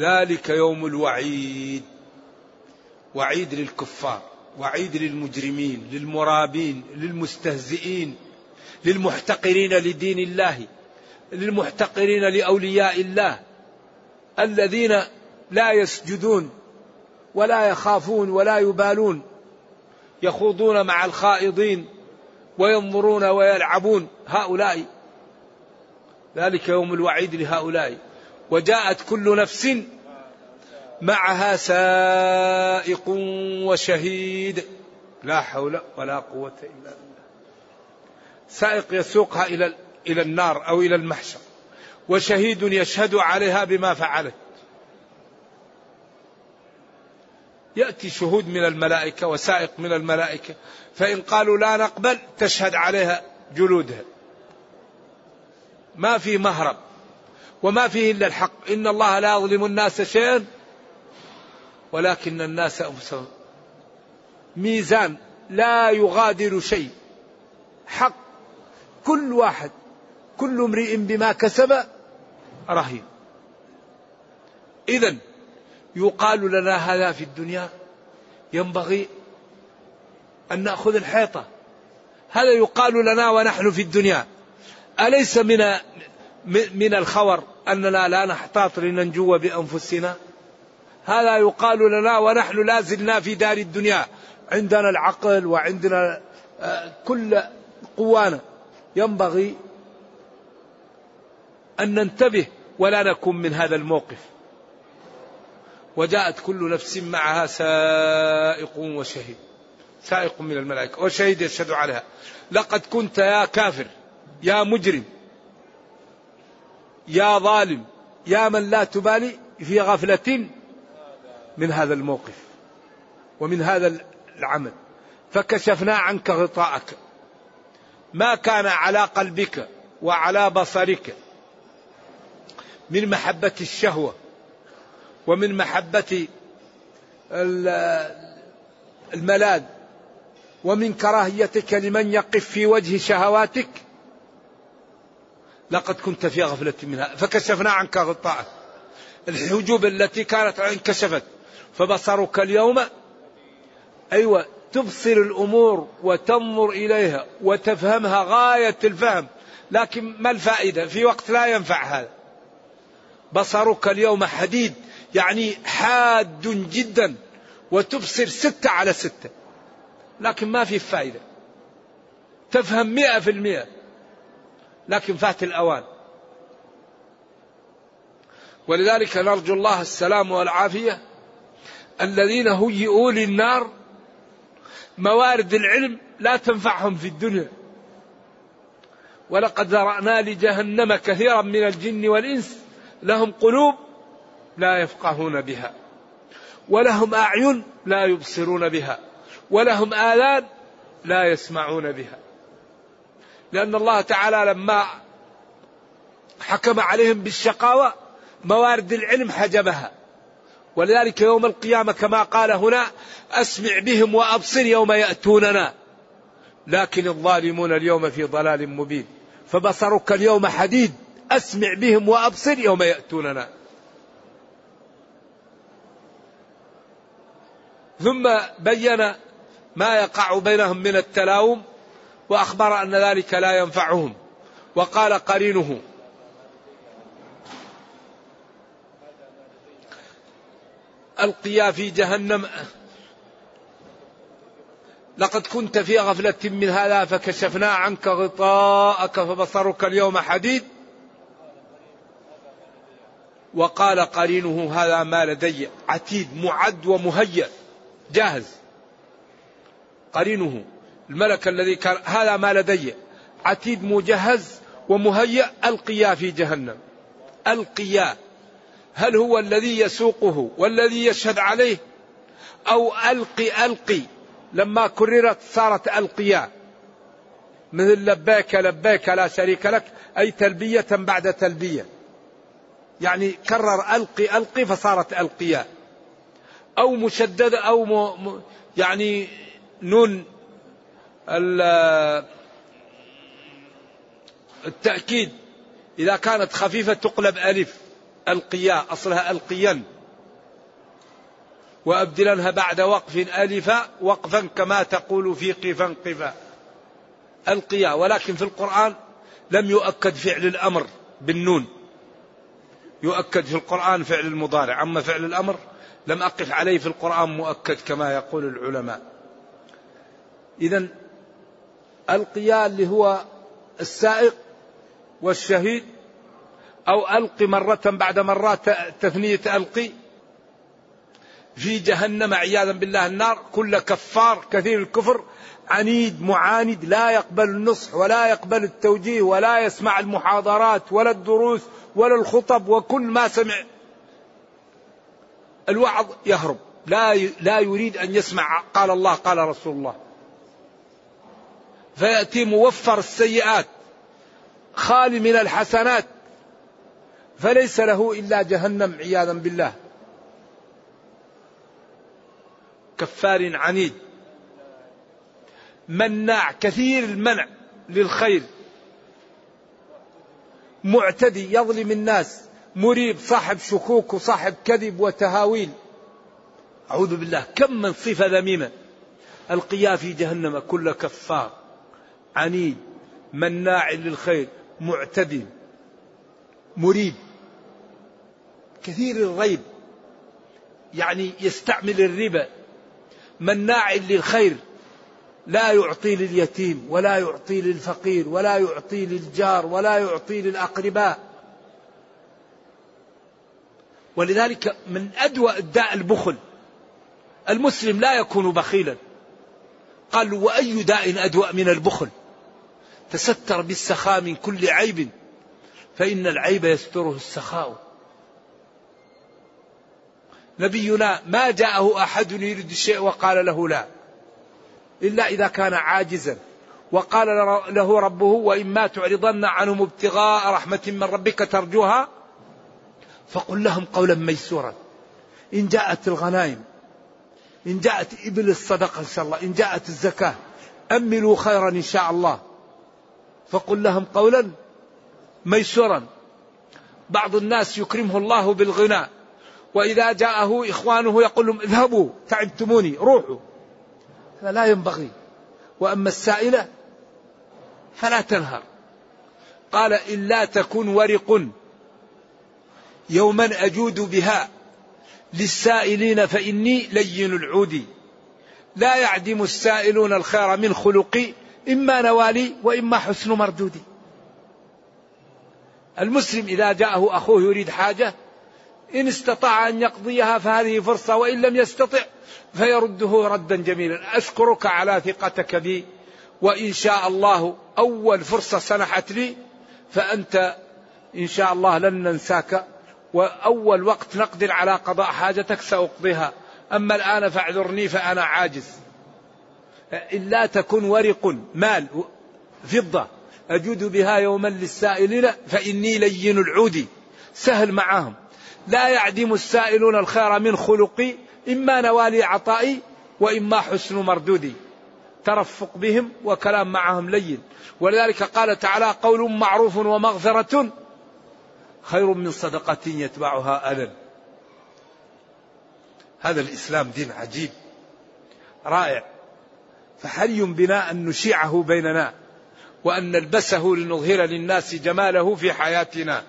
ذلك 0.00 0.48
يوم 0.48 0.86
الوعيد. 0.86 1.82
وعيد 3.14 3.54
للكفار 3.54 4.22
وعيد 4.58 4.96
للمجرمين 4.96 5.88
للمرابين 5.92 6.82
للمستهزئين 6.96 8.16
للمحتقرين 8.84 9.72
لدين 9.72 10.18
الله 10.18 10.66
للمحتقرين 11.32 12.22
لأولياء 12.22 13.00
الله 13.00 13.40
الذين 14.38 15.02
لا 15.50 15.72
يسجدون 15.72 16.50
ولا 17.34 17.68
يخافون 17.68 18.30
ولا 18.30 18.58
يبالون 18.58 19.22
يخوضون 20.22 20.86
مع 20.86 21.04
الخائضين 21.04 21.86
وينظرون 22.58 23.24
ويلعبون. 23.24 24.08
هؤلاء 24.26 24.84
ذلك 26.36 26.68
يوم 26.68 26.94
الوعيد 26.94 27.34
لهؤلاء. 27.34 27.98
وجاءت 28.50 29.08
كل 29.08 29.36
نفس 29.36 29.68
معها 31.02 31.56
سائق 31.56 33.08
وشهيد. 33.66 34.64
لا 35.22 35.40
حول 35.40 35.80
ولا 35.96 36.18
قوة 36.18 36.52
إلا 36.62 36.90
بالله. 36.90 37.22
سائق 38.48 38.84
يسوقها 38.90 39.46
إلى 39.46 39.74
إلى 40.06 40.22
النار 40.22 40.68
أو 40.68 40.80
إلى 40.80 40.94
المحشر. 40.94 41.38
وشهيد 42.08 42.62
يشهد 42.62 43.14
عليها 43.14 43.64
بما 43.64 43.94
فعلت. 43.94 44.34
يأتي 47.76 48.10
شهود 48.10 48.48
من 48.48 48.64
الملائكة 48.64 49.26
وسائق 49.26 49.70
من 49.78 49.92
الملائكة. 49.92 50.54
فإن 50.94 51.22
قالوا 51.22 51.58
لا 51.58 51.76
نقبل 51.76 52.18
تشهد 52.38 52.74
عليها 52.74 53.22
جلودها. 53.54 54.02
ما 55.96 56.18
في 56.18 56.38
مهرب. 56.38 56.76
وما 57.62 57.88
فيه 57.88 58.12
إلا 58.12 58.26
الحق. 58.26 58.70
إن 58.70 58.86
الله 58.86 59.18
لا 59.18 59.36
يظلم 59.36 59.64
الناس 59.64 60.02
شيئا 60.02 60.44
ولكن 61.92 62.40
الناس 62.40 62.82
أنفسهم. 62.82 63.26
ميزان 64.56 65.16
لا 65.50 65.90
يغادر 65.90 66.60
شيء. 66.60 66.90
حق 67.86 68.14
كل 69.04 69.32
واحد 69.32 69.70
كل 70.36 70.60
امرئ 70.60 70.96
بما 70.96 71.32
كسب 71.32 71.84
رهين. 72.70 73.04
إذا 74.88 75.16
يقال 75.96 76.40
لنا 76.50 76.76
هذا 76.76 77.12
في 77.12 77.24
الدنيا 77.24 77.68
ينبغي 78.52 79.08
أن 80.52 80.62
نأخذ 80.62 80.94
الحيطة. 80.94 81.46
هذا 82.30 82.52
يقال 82.52 82.94
لنا 82.94 83.30
ونحن 83.30 83.70
في 83.70 83.82
الدنيا. 83.82 84.26
أليس 85.00 85.38
من 85.38 85.60
من 86.46 86.94
الخور 86.94 87.42
أننا 87.68 88.08
لا 88.08 88.26
نحتاط 88.26 88.78
لننجو 88.78 89.38
بأنفسنا. 89.38 90.16
هذا 91.04 91.36
يقال 91.36 91.78
لنا 91.78 92.18
ونحن 92.18 92.66
لا 92.66 92.80
زلنا 92.80 93.20
في 93.20 93.34
دار 93.34 93.56
الدنيا. 93.56 94.06
عندنا 94.52 94.90
العقل 94.90 95.46
وعندنا 95.46 96.20
آه، 96.60 96.92
كل 97.04 97.42
قوانا. 97.96 98.40
ينبغي 98.96 99.56
أن 101.80 101.94
ننتبه 101.94 102.46
ولا 102.78 103.02
نكون 103.02 103.36
من 103.36 103.54
هذا 103.54 103.76
الموقف. 103.76 104.18
وجاءت 105.96 106.40
كل 106.40 106.70
نفس 106.70 106.96
معها 106.96 107.46
سائق 107.46 108.78
وشهيد. 108.78 109.36
سائق 110.04 110.40
من 110.40 110.56
الملائكة. 110.56 111.02
وشهيد 111.02 111.40
يشهد 111.40 111.70
عليها. 111.70 112.02
لقد 112.52 112.80
كنت 112.90 113.18
يا 113.18 113.44
كافر 113.44 113.86
يا 114.42 114.62
مجرم. 114.62 115.04
يا 117.08 117.38
ظالم 117.38 117.84
يا 118.26 118.48
من 118.48 118.70
لا 118.70 118.84
تبالي 118.84 119.38
في 119.58 119.80
غفلة 119.80 120.46
من 121.58 121.72
هذا 121.72 121.94
الموقف 121.94 122.34
ومن 123.40 123.62
هذا 123.62 123.98
العمل. 124.38 124.72
فكشفنا 125.32 125.94
عنك 125.94 126.30
غطاءك. 126.30 126.96
ما 128.14 128.34
كان 128.34 128.66
على 128.66 128.98
قلبك 128.98 129.68
وعلى 130.02 130.50
بصرك 130.50 131.14
من 132.90 133.10
محبة 133.10 133.52
الشهوة 133.60 134.14
ومن 135.26 135.54
محبة 135.54 136.26
الملاذ 139.14 139.62
ومن 140.64 140.92
كراهيتك 140.92 141.74
لمن 141.74 142.12
يقف 142.12 142.44
في 142.44 142.66
وجه 142.66 142.96
شهواتك 142.96 143.68
لقد 145.72 145.94
كنت 145.94 146.26
في 146.26 146.42
غفلة 146.42 146.74
منها 146.82 147.16
فكشفنا 147.16 147.70
عنك 147.70 147.96
غطاءك 147.96 148.46
الحجوب 149.28 149.84
التي 149.84 150.24
كانت 150.24 150.60
انكشفت 150.60 151.22
فبصرك 151.78 152.38
اليوم 152.38 152.80
أيوة 154.12 154.46
تبصر 154.72 155.12
الأمور 155.12 155.88
وتنظر 156.02 156.70
إليها 156.70 157.26
وتفهمها 157.42 158.24
غاية 158.28 158.76
الفهم 158.84 159.26
لكن 159.70 160.14
ما 160.18 160.30
الفائدة؟ 160.30 160.86
في 160.86 161.04
وقت 161.04 161.30
لا 161.30 161.46
ينفع 161.46 161.84
هذا. 161.84 162.08
بصرك 163.32 163.88
اليوم 163.88 164.24
حديد 164.24 164.74
يعني 165.14 165.56
حاد 165.64 166.68
جدا 166.70 167.14
وتبصر 167.70 168.26
ستة 168.26 168.70
على 168.70 168.92
ستة. 168.92 169.30
لكن 170.20 170.48
ما 170.48 170.64
في 170.64 170.78
فائدة. 170.78 171.20
تفهم 172.50 172.94
مئة 172.94 173.18
في 173.18 173.30
المئة. 173.30 173.66
لكن 174.92 175.16
فات 175.16 175.42
الأوان. 175.42 175.82
ولذلك 178.68 179.16
نرجو 179.16 179.54
الله 179.54 179.80
السلام 179.80 180.30
والعافية. 180.30 181.02
الذين 182.00 182.48
هيئوا 182.48 183.12
للنار 183.12 183.70
موارد 184.98 185.54
العلم 185.54 185.98
لا 186.20 186.36
تنفعهم 186.36 186.94
في 186.94 187.08
الدنيا. 187.08 187.48
ولقد 189.30 189.66
ذرأنا 189.66 190.22
لجهنم 190.22 190.94
كثيرا 190.94 191.42
من 191.42 191.66
الجن 191.66 192.08
والإنس. 192.08 192.58
لهم 193.02 193.32
قلوب 193.32 193.74
لا 194.58 194.78
يفقهون 194.78 195.40
بها. 195.40 195.74
ولهم 196.68 197.14
أعين 197.14 197.64
لا 197.86 198.04
يبصرون 198.04 198.68
بها. 198.68 198.98
ولهم 199.50 199.94
آذان 199.94 200.44
لا 201.04 201.24
يسمعون 201.24 201.92
بها. 201.92 202.18
لأن 203.52 203.74
الله 203.74 204.00
تعالى 204.00 204.52
لما 204.52 204.84
حكم 206.40 206.80
عليهم 206.80 207.20
بالشقاوة 207.22 207.94
موارد 208.44 208.92
العلم 208.92 209.30
حجبها 209.30 209.90
ولذلك 210.76 211.20
يوم 211.20 211.46
القيامة 211.46 211.92
كما 211.92 212.22
قال 212.22 212.50
هنا 212.50 212.86
أسمع 213.32 213.78
بهم 213.78 214.14
وأبصر 214.14 214.60
يوم 214.60 214.92
يأتوننا. 214.92 215.74
لكن 216.66 217.08
الظالمون 217.08 217.72
اليوم 217.72 218.10
في 218.10 218.24
ضلال 218.24 218.68
مبين. 218.68 219.06
فبصرك 219.48 220.12
اليوم 220.12 220.46
حديد 220.46 220.92
أسمع 221.30 221.74
بهم 221.74 222.08
وأبصر 222.08 222.58
يوم 222.58 222.82
يأتوننا. 222.82 223.48
ثم 228.00 228.38
بين 228.58 229.12
ما 229.76 229.94
يقع 229.94 230.38
بينهم 230.38 230.76
من 230.76 230.96
التلاوم. 230.96 231.62
وأخبر 232.32 232.82
أن 232.82 232.94
ذلك 232.94 233.34
لا 233.34 233.58
ينفعهم. 233.58 234.14
وقال 234.74 235.12
قرينه. 235.12 235.80
ألقيا 241.20 241.70
في 241.70 241.90
جهنم. 241.90 242.48
لقد 245.18 245.46
كنت 245.46 245.78
في 245.78 245.98
غفلة 245.98 246.34
من 246.44 246.68
هذا 246.68 247.04
فكشفنا 247.04 247.70
عنك 247.70 248.06
غطاءك 248.06 249.20
فبصرك 249.20 249.84
اليوم 249.84 250.18
حديد. 250.18 250.64
وقال 253.54 254.00
قرينه 254.00 254.74
هذا 254.74 255.02
ما 255.02 255.24
لدي. 255.24 255.68
عتيد 255.88 256.36
معد 256.36 256.86
ومهيأ. 256.86 257.48
جاهز. 258.12 258.46
قرينه. 260.12 260.64
الملك 261.12 261.48
الذي 261.48 261.74
كان 261.76 261.96
هذا 262.04 262.36
ما 262.36 262.52
لدي. 262.52 262.94
عتيد 263.44 263.84
مجهز 263.84 264.60
ومهيأ 264.88 265.50
ألقيا 265.64 266.14
في 266.14 266.30
جهنم. 266.30 266.76
ألقيا. 267.46 268.16
هل 268.94 269.16
هو 269.16 269.38
الذي 269.38 269.80
يسوقه 269.80 270.50
والذي 270.58 271.06
يشهد 271.06 271.38
عليه؟ 271.38 271.76
أو 272.68 272.92
ألقي 273.10 273.66
ألقي. 273.66 274.00
لما 274.52 274.86
كررت 274.86 275.38
صارت 275.52 275.88
ألقيا. 275.88 276.50
مثل 277.72 278.04
لبيك 278.04 278.54
لبيك 278.54 279.08
لا 279.08 279.28
شريك 279.28 279.66
لك. 279.66 279.84
أي 280.18 280.30
تلبية 280.30 280.86
بعد 280.90 281.34
تلبية. 281.34 281.86
يعني 283.00 283.32
كرر 283.48 283.96
ألقي 283.96 284.36
ألقي 284.36 284.66
فصارت 284.66 285.12
ألقيا. 285.12 285.66
أو 286.78 286.90
مشددة 286.90 287.58
أو 287.58 287.84
م... 287.84 288.40
يعني 288.76 289.28
نون. 289.82 290.31
التأكيد. 294.66 295.30
إذا 295.98 296.16
كانت 296.16 296.52
خفيفة 296.52 296.92
تقلب 296.92 297.38
ألف 297.38 297.76
القياء 298.28 298.86
أصلها 298.90 299.30
ألقيا. 299.30 299.82
وأبدلنها 301.86 302.50
بعد 302.50 302.80
وقف 302.80 303.16
ألفا 303.16 303.88
وقفا 304.00 304.40
كما 304.56 304.82
تقول 304.82 305.36
في 305.36 305.52
قفا 305.52 305.94
قفا. 306.06 306.34
القياء 307.48 307.98
ولكن 307.98 308.34
في 308.34 308.42
القرآن 308.42 308.94
لم 309.50 309.70
يؤكد 309.70 310.14
فعل 310.14 310.46
الأمر 310.46 310.86
بالنون. 311.20 311.66
يؤكد 313.02 313.44
في 313.44 313.54
القرآن 313.54 314.02
فعل 314.02 314.26
المضارع. 314.26 314.82
أما 314.82 315.00
فعل 315.00 315.24
الأمر 315.24 315.56
لم 316.06 316.22
أقف 316.22 316.52
عليه 316.52 316.78
في 316.78 316.86
القرآن 316.86 317.28
مؤكد 317.28 317.76
كما 317.86 318.14
يقول 318.14 318.44
العلماء. 318.44 319.02
إذا 320.60 320.88
القياء 322.10 322.66
اللي 322.66 322.88
هو 322.88 323.24
السائق 323.80 324.34
والشهيد 325.22 325.84
أو 326.88 327.08
ألقي 327.08 327.46
مرة 327.46 327.80
بعد 327.86 328.18
مرة 328.18 328.54
تثنية 329.00 329.40
ألقي 329.46 329.90
في 331.56 331.78
جهنم 331.78 332.34
عياذا 332.34 332.72
بالله 332.72 333.06
النار 333.06 333.38
كل 333.52 333.78
كفار 333.78 334.44
كثير 334.50 334.78
الكفر 334.78 335.24
عنيد 335.68 336.22
معاند 336.22 336.84
لا 336.84 337.10
يقبل 337.10 337.44
النصح 337.44 337.94
ولا 337.94 338.30
يقبل 338.30 338.64
التوجيه 338.64 339.22
ولا 339.22 339.60
يسمع 339.60 340.00
المحاضرات 340.00 340.92
ولا 340.92 341.10
الدروس 341.10 341.60
ولا 341.96 342.14
الخطب 342.14 342.68
وكل 342.68 343.02
ما 343.02 343.28
سمع. 343.28 343.54
الوعظ 345.68 346.06
يهرب 346.26 346.56
لا 346.86 347.14
لا 347.40 347.60
يريد 347.60 347.96
أن 347.96 348.14
يسمع. 348.14 348.60
قال 348.74 348.90
الله 348.90 349.14
قال 349.14 349.38
رسول 349.38 349.76
الله. 349.76 349.94
فيأتي 351.96 352.44
موفر 352.44 352.98
السيئات 352.98 353.66
خالي 354.74 355.20
من 355.20 355.36
الحسنات 355.36 356.04
فليس 357.38 357.80
له 357.80 358.12
إلا 358.12 358.42
جهنم 358.42 358.94
عياذا 358.98 359.32
بالله. 359.32 359.74
كفار 362.98 363.56
عنيد 363.56 363.92
مناع 365.88 366.52
كثير 366.52 367.04
المنع 367.04 367.46
للخير. 367.88 368.42
معتدي 370.84 371.54
يظلم 371.54 371.90
الناس 371.90 372.40
مريب 372.76 373.18
صاحب 373.18 373.58
شكوك 373.58 374.14
وصاحب 374.14 374.54
كذب 374.64 375.00
وتهاويل. 375.00 375.70
أعوذ 376.90 377.16
بالله 377.16 377.44
كم 377.54 377.72
من 377.72 377.92
صفة 377.92 378.26
ذميمة 378.26 378.70
ألقيا 379.50 379.96
في 379.96 380.12
جهنم 380.12 380.58
كل 380.58 380.92
كفار. 380.92 381.61
عنيد 382.36 382.76
مناع 383.32 383.90
للخير 383.90 384.48
معتدي 384.80 385.46
مريب. 386.76 387.14
كثير 388.82 389.16
الريب. 389.16 389.60
يعني 390.94 391.30
يستعمل 391.40 392.00
الربا. 392.00 392.48
مناع 393.40 393.94
للخير. 393.94 394.56
لا 395.46 395.72
يعطي 395.72 396.16
لليتيم 396.16 396.86
ولا 396.88 397.18
يعطي 397.18 397.60
للفقير 397.60 398.28
ولا 398.28 398.58
يعطي 398.58 399.06
للجار 399.06 399.66
ولا 399.66 399.98
يعطي 399.98 400.42
للأقرباء. 400.42 401.18
ولذلك 404.16 404.76
من 404.90 405.08
أدوى 405.16 405.58
الداء 405.58 405.94
البخل. 405.94 406.36
المسلم 407.48 408.00
لا 408.00 408.14
يكون 408.14 408.52
بخيلا. 408.52 408.96
قال 410.12 410.34
وأي 410.34 410.82
داء 410.82 411.24
أدوى 411.24 411.48
من 411.52 411.68
البخل؟ 411.68 412.08
تستر 413.12 413.60
بالسخاء 413.60 414.20
من 414.20 414.36
كل 414.36 414.70
عيب 414.70 415.08
فإن 415.98 416.26
العيب 416.26 416.64
يستره 416.64 417.12
السخاء. 417.16 417.78
نبينا 420.58 421.22
ما 421.26 421.50
جاءه 421.50 422.02
أحد 422.02 422.32
يريد 422.32 422.70
الشيء 422.70 422.98
وقال 422.98 423.46
له 423.46 423.68
لا. 423.68 423.86
إلا 425.02 425.28
إذا 425.28 425.48
كان 425.48 425.74
عاجزا. 425.74 426.36
وقال 426.92 427.26
له 427.68 428.00
ربه 428.00 428.26
وإما 428.26 428.86
تعرضن 428.86 429.44
عنهم 429.44 429.82
ابتغاء 429.82 430.52
رحمة 430.52 430.80
من 430.86 431.02
ربك 431.02 431.38
ترجوها 431.38 432.08
فقل 433.28 433.62
لهم 433.64 433.84
قولا 433.84 434.14
ميسورا. 434.14 434.74
إن 435.54 435.68
جاءت 435.68 436.08
الغنائم 436.08 436.64
إن 437.66 437.80
جاءت 437.80 438.08
إبل 438.26 438.50
الصدقة 438.50 439.00
إن 439.00 439.06
شاء 439.14 439.24
الله 439.24 439.42
إن 439.42 439.52
جاءت 439.52 439.88
الزكاة 439.88 440.34
أملوا 440.92 441.36
خيرا 441.36 441.68
إن 441.68 441.82
شاء 441.82 442.10
الله. 442.10 442.51
فقل 443.52 443.82
لهم 443.82 444.04
قولا 444.04 444.50
ميسورا. 445.46 446.06
بعض 447.10 447.36
الناس 447.36 447.78
يكرمه 447.78 448.18
الله 448.18 448.54
بالغنى 448.54 449.06
وإذا 449.74 450.12
جاءه 450.12 450.70
إخوانه 450.70 451.22
يقول 451.22 451.46
لهم 451.46 451.60
اذهبوا 451.60 452.08
تعبتموني 452.28 452.96
روحوا. 452.96 453.38
هذا 454.42 454.52
لا 454.52 454.64
ينبغي. 454.64 455.10
وأما 455.80 456.08
السائلة 456.08 456.68
فلا 457.96 458.20
تنهر. 458.20 458.62
قال 459.72 459.92
إلا 459.92 460.44
تكن 460.44 460.88
ورق 460.88 461.42
يوما 463.10 463.64
أجود 463.64 464.00
بها 464.00 464.48
للسائلين 465.34 466.26
فإني 466.26 466.86
لين 466.92 467.36
العود. 467.36 467.84
لا 468.76 468.96
يعدم 468.96 469.42
السائلون 469.42 470.12
الخير 470.12 470.56
من 470.56 470.74
خلقي 470.74 471.32
إما 471.68 472.02
نوالي 472.02 472.54
وإما 472.62 472.98
حسن 472.98 473.32
مردودي. 473.32 473.80
المسلم 476.00 476.46
إذا 476.46 476.72
جاءه 476.72 477.16
أخوه 477.16 477.42
يريد 477.42 477.70
حاجة 477.70 478.14
إن 478.94 479.08
استطاع 479.08 479.68
أن 479.68 479.82
يقضيها 479.82 480.38
فهذه 480.38 480.80
فرصة 480.80 481.16
وإن 481.16 481.42
لم 481.42 481.56
يستطع 481.56 481.98
فيرده 482.54 483.28
ردا 483.28 483.56
جميلا. 483.56 484.16
أشكرك 484.16 484.66
على 484.66 485.02
ثقتك 485.04 485.56
بي 485.56 485.84
وإن 486.42 486.72
شاء 486.72 487.08
الله 487.08 487.56
أول 487.78 488.20
فرصة 488.20 488.58
سنحت 488.58 489.12
لي 489.12 489.36
فأنت 489.90 490.56
إن 491.16 491.26
شاء 491.26 491.52
الله 491.52 491.78
لن 491.78 492.02
ننساك 492.02 492.66
وأول 493.14 493.82
وقت 493.82 494.16
نقدر 494.16 494.52
على 494.52 494.74
قضاء 494.74 495.06
حاجتك 495.06 495.60
سأقضيها. 495.60 496.32
أما 496.72 496.94
الآن 496.94 497.28
فاعذرني 497.28 497.88
فأنا 497.88 498.22
عاجز. 498.22 498.81
إلا 499.92 500.46
تكن 500.46 500.84
ورق 500.84 501.36
مال 501.54 501.86
فضة. 502.64 503.06
أجود 503.50 503.84
بها 503.84 504.16
يوما 504.16 504.48
للسائلين 504.48 505.30
فإني 505.46 505.98
لين 505.98 506.38
العود. 506.38 506.86
سهل 507.34 507.72
معهم 507.72 508.14
لا 508.68 508.88
يعدم 508.88 509.32
السائلون 509.32 509.96
الخير 509.96 510.38
من 510.38 510.56
خلقي 510.56 511.14
إما 511.48 511.80
نوالي 511.80 512.22
عطائي 512.22 512.80
وإما 513.20 513.60
حسن 513.60 513.96
مردودي. 513.96 514.52
ترفق 515.24 515.76
بهم 515.76 516.12
وكلام 516.24 516.72
معهم 516.72 517.10
لين. 517.10 517.42
ولذلك 517.80 518.22
قال 518.22 518.58
تعالى 518.58 518.94
قول 519.02 519.30
معروف 519.30 519.76
ومغفرة 519.76 520.68
خير 521.82 522.06
من 522.06 522.30
صدقة 522.30 522.78
يتبعها 522.86 523.72
أذى. 523.72 523.90
هذا 526.20 526.40
الإسلام 526.40 526.90
دين 526.90 527.12
عجيب 527.12 527.50
رائع. 528.66 529.11
فحري 530.02 530.42
بنا 530.42 530.90
أن 530.90 531.04
نشيعه 531.04 531.64
بيننا 531.68 532.14
وأن 532.84 533.10
نلبسه 533.10 533.66
لنظهر 533.66 534.22
للناس 534.22 534.74
جماله 534.74 535.34
في 535.34 535.52
حياتنا. 535.52 536.24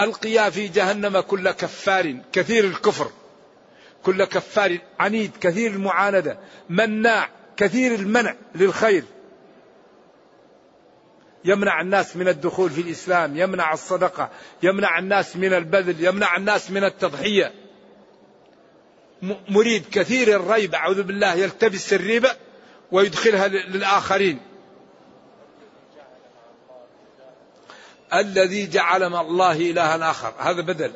ألقيا 0.00 0.50
في 0.50 0.68
جهنم 0.68 1.20
كل 1.20 1.50
كفار 1.50 2.16
كثير 2.32 2.64
الكفر 2.64 3.10
كل 4.02 4.24
كفار 4.24 4.78
عنيد 5.00 5.30
كثير 5.40 5.70
المعاندة 5.70 6.38
مناع 6.68 7.30
كثير 7.56 7.94
المنع 7.94 8.34
للخير. 8.54 9.04
يمنع 11.44 11.80
الناس 11.80 12.16
من 12.16 12.28
الدخول 12.28 12.70
في 12.70 12.80
الإسلام 12.80 13.36
يمنع 13.36 13.72
الصدقة 13.72 14.30
يمنع 14.62 14.98
الناس 14.98 15.36
من 15.36 15.52
البذل 15.52 16.04
يمنع 16.04 16.36
الناس 16.36 16.70
من 16.70 16.84
التضحية. 16.84 17.65
مريد 19.22 19.84
كثير 19.92 20.36
الريب 20.36 20.74
أعوذ 20.74 21.02
بالله 21.02 21.34
يلتبس 21.34 21.92
الريبة 21.92 22.30
ويدخلها 22.92 23.48
للآخرين. 23.48 24.40
الذي 28.14 28.66
جعل 28.66 29.08
مع 29.08 29.20
الله 29.20 29.52
إلها 29.52 30.10
آخر 30.10 30.34
هذا 30.38 30.60
بدل. 30.60 30.92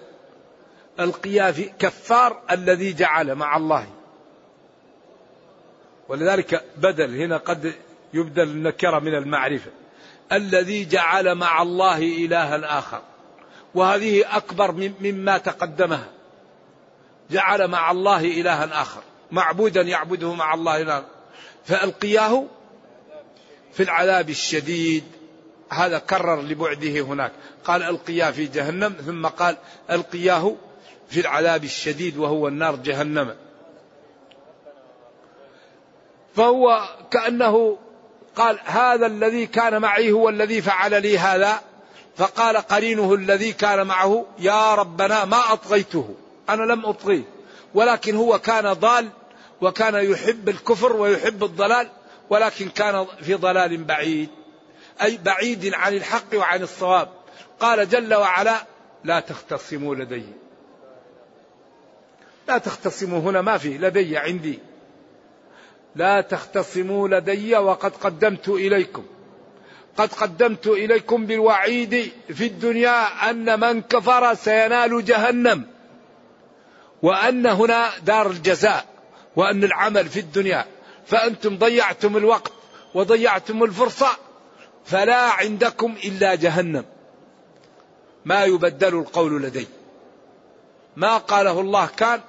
القيافي 1.00 1.72
كفار 1.78 2.42
الذي 2.50 2.92
جعل 2.92 3.34
مع 3.34 3.56
الله. 3.56 3.86
ولذلك 6.08 6.64
بدل 6.76 7.16
هنا 7.16 7.36
قد 7.36 7.74
يبدل 8.14 8.42
النكرة 8.42 8.98
من 8.98 9.14
المعرفة. 9.14 9.70
الذي 10.32 10.84
جعل 10.84 11.34
مع 11.34 11.62
الله 11.62 11.98
إلها 11.98 12.78
آخر. 12.78 13.02
وهذه 13.74 14.36
أكبر 14.36 14.90
مما 15.00 15.38
تقدمها. 15.38 16.19
جعل 17.30 17.68
مع 17.68 17.90
الله 17.90 18.20
إلها 18.20 18.82
آخر. 18.82 19.02
معبودا 19.30 19.82
يعبده 19.82 20.34
مع 20.34 20.54
الله 20.54 20.82
إلها 20.82 21.04
فألقياه 21.64 22.44
في 23.72 23.82
العذاب 23.82 24.30
الشديد. 24.30 25.04
هذا 25.70 25.98
كرر 25.98 26.42
لبعده 26.42 27.00
هناك. 27.00 27.32
قال 27.64 27.82
ألقياه 27.82 28.30
في 28.30 28.46
جهنم 28.46 28.92
ثم 29.06 29.26
قال 29.26 29.56
ألقياه 29.90 30.54
في 31.08 31.20
العذاب 31.20 31.64
الشديد 31.64 32.16
وهو 32.18 32.48
النار 32.48 32.76
جهنم. 32.76 33.36
فهو 36.36 36.88
كأنه 37.10 37.78
قال 38.36 38.58
هذا 38.64 39.06
الذي 39.06 39.46
كان 39.46 39.80
معي 39.80 40.12
هو 40.12 40.28
الذي 40.28 40.62
فعل 40.62 41.02
لي 41.02 41.18
هذا. 41.18 41.60
فقال 42.16 42.56
قرينه 42.56 43.14
الذي 43.14 43.52
كان 43.52 43.86
معه 43.86 44.26
يا 44.38 44.74
ربنا 44.74 45.24
ما 45.24 45.52
أطغيته. 45.52 46.14
أنا 46.54 46.72
لم 46.72 46.86
أطغيه 46.86 47.22
ولكن 47.74 48.16
هو 48.16 48.38
كان 48.38 48.72
ضال 48.72 49.08
وكان 49.60 49.94
يحب 49.94 50.48
الكفر 50.48 50.96
ويحب 50.96 51.44
الضلال 51.44 51.88
ولكن 52.30 52.68
كان 52.68 53.06
في 53.22 53.34
ضلال 53.34 53.84
بعيد 53.84 54.28
أي 55.02 55.18
بعيد 55.24 55.74
عن 55.74 55.94
الحق 55.94 56.34
وعن 56.34 56.62
الصواب. 56.62 57.08
قال 57.60 57.88
جل 57.88 58.14
وعلا 58.14 58.66
لا 59.04 59.20
تختصموا 59.20 59.94
لدي. 59.94 60.24
لا 62.48 62.58
تختصموا 62.58 63.20
هنا 63.20 63.40
ما 63.40 63.58
في 63.58 63.78
لدي 63.78 64.18
عندي. 64.18 64.58
لا 65.96 66.20
تختصموا 66.20 67.08
لدي 67.08 67.56
وقد 67.56 67.96
قدمت 67.96 68.48
إليكم. 68.48 69.04
قد 69.96 70.12
قدمت 70.12 70.66
إليكم 70.66 71.26
بالوعيد 71.26 72.12
في 72.34 72.46
الدنيا 72.46 73.30
أن 73.30 73.60
من 73.60 73.82
كفر 73.82 74.34
سينال 74.34 75.04
جهنم. 75.04 75.66
وأن 77.02 77.46
هنا 77.46 77.90
دار 77.98 78.30
الجزاء 78.30 78.86
وأن 79.36 79.64
العمل 79.64 80.08
في 80.08 80.20
الدنيا. 80.20 80.64
فأنتم 81.06 81.58
ضيعتم 81.58 82.16
الوقت 82.16 82.52
وضيعتم 82.94 83.64
الفرصة 83.64 84.08
فلا 84.84 85.30
عندكم 85.30 85.94
إلا 86.04 86.34
جهنم. 86.34 86.84
ما 88.24 88.44
يبدل 88.44 88.98
القول 88.98 89.42
لدي. 89.42 89.66
ما 90.96 91.18
قاله 91.18 91.60
الله 91.60 91.88
كان 91.96 92.20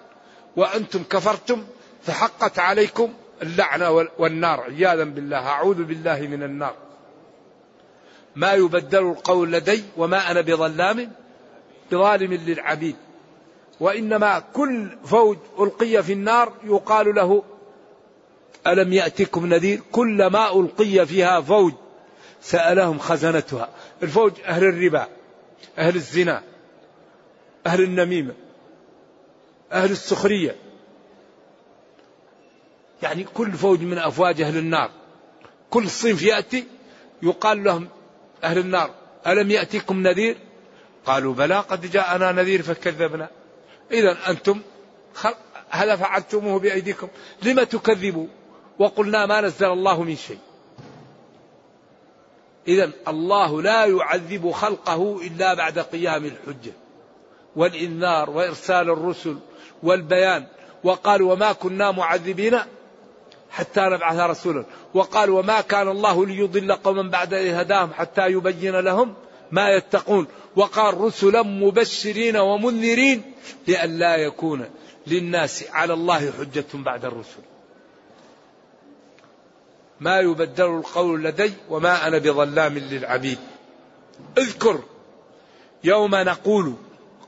وأنتم 0.55 1.03
كفرتم 1.03 1.65
فحقت 2.03 2.60
عليكم 2.60 3.13
اللعنة 3.41 4.07
والنار. 4.17 4.62
عياذا 4.62 5.03
بالله 5.03 5.47
أعوذ 5.47 5.84
بالله 5.84 6.21
من 6.21 6.43
النار. 6.43 6.75
ما 8.36 8.53
يبدل 8.53 8.99
القول 8.99 9.51
لدي 9.51 9.84
وما 9.97 10.31
أنا 10.31 10.41
بظلام 10.41 11.12
بظالم 11.91 12.34
للعبيد. 12.34 12.95
وإنما 13.82 14.39
كل 14.39 14.89
فوج 15.06 15.38
ألقي 15.60 16.04
في 16.04 16.13
النار 16.13 16.54
يقال 16.63 17.15
له 17.15 17.44
ألم 18.67 18.94
يأتكم 18.94 19.46
نذير؟ 19.46 19.82
كلما 19.91 20.60
ألقي 20.60 21.06
فيها 21.06 21.41
فوج 21.41 21.74
سألهم 22.41 23.00
خزنتها. 23.00 23.70
الفوج 24.04 24.32
أهل 24.46 24.63
الربا 24.63 25.08
أهل 25.78 25.96
الزنا 25.96 26.44
أهل 27.67 27.84
النميمة 27.84 28.34
أهل 29.72 29.91
السخرية. 29.91 30.56
يعني 33.02 33.24
كل 33.24 33.52
فوج 33.52 33.82
من 33.82 33.98
أفواج 33.98 34.41
أهل 34.41 34.58
النار. 34.58 34.91
كل 35.70 35.89
صنف 35.89 36.24
يأتي 36.24 36.67
يقال 37.24 37.63
لهم 37.63 37.88
أهل 38.44 38.58
النار 38.58 38.89
ألم 39.28 39.52
يأتيكم 39.52 40.08
نذير؟ 40.08 40.38
قالوا 41.06 41.34
بلى 41.34 41.60
قد 41.60 41.91
جاءنا 41.91 42.32
نذير 42.32 42.62
فكذبنا. 42.62 43.30
إذا 43.93 44.17
أنتم 44.30 44.62
هذا 45.69 45.95
فعلتموه 45.95 46.60
بأيديكم؟ 46.60 47.08
لم 47.43 47.63
تكذبوا؟ 47.63 48.27
وقلنا 48.80 49.25
ما 49.25 49.41
نزل 49.41 49.71
الله 49.71 50.04
من 50.04 50.15
شيء. 50.15 50.39
إذا 52.67 52.91
الله 53.08 53.62
لا 53.62 53.86
يعذب 53.86 54.51
خلقه 54.51 55.21
إلا 55.21 55.54
بعد 55.54 55.80
قيام 55.80 56.25
الحجة. 56.25 56.71
والإنذار 57.56 58.30
وإرسال 58.30 58.89
الرسل 58.89 59.38
والبيان. 59.84 60.47
وقالوا 60.84 61.34
وما 61.34 61.51
كنا 61.51 61.91
معذبين 61.91 62.60
حتى 63.51 63.82
نبعث 63.82 64.19
رسولا. 64.19 64.65
وقال 64.93 65.30
وما 65.30 65.62
كان 65.62 65.88
الله 65.88 66.25
ليضل 66.25 66.71
قوما 66.71 67.01
بعد 67.01 67.34
إذ 67.34 67.54
هداهم 67.54 67.93
حتى 67.93 68.27
يبين 68.27 68.75
لهم 68.75 69.13
ما 69.52 69.70
يتقون 69.70 70.28
وقال 70.56 70.98
رسلا 70.98 71.44
مبشرين 71.44 72.38
ومنذرين 72.38 73.34
لئلا 73.68 74.16
يكون 74.16 74.70
للناس 75.08 75.66
على 75.70 75.94
الله 75.94 76.32
حجة 76.32 76.66
بعد 76.74 77.06
الرسل. 77.06 77.42
ما 80.00 80.20
يبدل 80.20 80.66
القول 80.66 81.24
لدي 81.24 81.54
وما 81.70 82.08
أنا 82.08 82.18
بظلام 82.18 82.78
للعبيد. 82.78 83.40
اذكر 84.38 84.80
يوم 85.84 86.16
نقول 86.16 86.74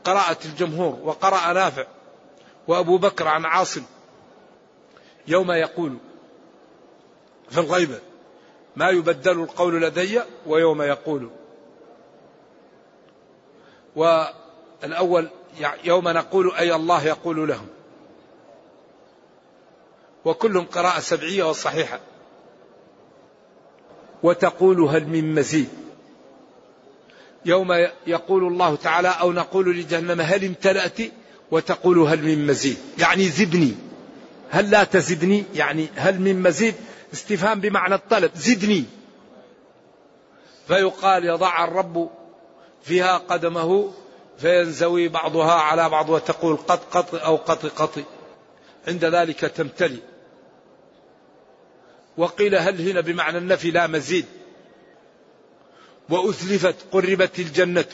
قراءة 0.04 0.38
الجمهور 0.46 1.00
وقرأ 1.04 1.54
نافع 1.54 1.86
وأبو 2.68 2.98
بكر 2.98 3.28
عن 3.28 3.46
عاصم 3.46 3.84
يوم 5.28 5.52
يقول 5.52 5.98
في 7.50 7.58
الغيبة 7.60 8.00
ما 8.76 8.90
يبدل 8.90 9.40
القول 9.40 9.82
لدي 9.82 10.22
ويوم 10.46 10.82
يقول 10.82 11.30
والأول 13.96 15.30
يوم 15.84 16.10
نقول 16.10 16.56
أي 16.56 16.76
الله 16.76 17.06
يقول 17.06 17.48
لهم. 17.48 17.68
وكلهم 20.26 20.66
قراءة 20.66 21.00
سبعية 21.00 21.44
وصحيحة. 21.44 22.00
وتقول 24.24 24.82
هل 24.82 25.08
من 25.08 25.36
مزيد. 25.36 25.70
يوم 27.46 27.88
يقول 28.08 28.48
الله 28.48 28.76
تعالى 28.76 29.08
أو 29.08 29.32
نقول 29.32 29.78
لجهنم 29.78 30.22
هل 30.22 30.46
امتلأت؟ 30.46 31.00
وتقول 31.52 32.00
هل 32.00 32.24
من 32.24 32.48
مزيد. 32.48 32.78
يعني 32.98 33.30
زدني. 33.30 33.76
هل 34.50 34.70
لا 34.70 34.84
تزدني؟ 34.84 35.44
يعني 35.56 35.88
هل 35.96 36.22
من 36.22 36.42
مزيد؟ 36.42 36.76
استفهام 37.14 37.60
بمعنى 37.60 37.96
الطلب. 37.96 38.32
زدني. 38.36 38.84
فيقال 40.68 41.26
يضع 41.26 41.64
الرب 41.64 42.10
فيها 42.84 43.18
قدمه 43.18 43.92
فينزوي 44.38 45.08
بعضها 45.08 45.54
على 45.54 45.90
بعض 45.90 46.10
وتقول 46.10 46.58
قط 46.58 46.84
قط 46.92 47.16
أو 47.16 47.36
قط 47.36 47.66
قط. 47.66 48.00
عند 48.88 49.06
ذلك 49.06 49.40
تمتلئ. 49.40 50.00
وقيل 52.18 52.56
هل 52.56 52.90
هنا 52.90 53.02
بمعنى 53.02 53.38
النفي 53.38 53.72
لا 53.72 53.88
مزيد. 53.88 54.26
وأزلفت 56.10 56.76
قربت 56.92 57.40
الجنة. 57.40 57.86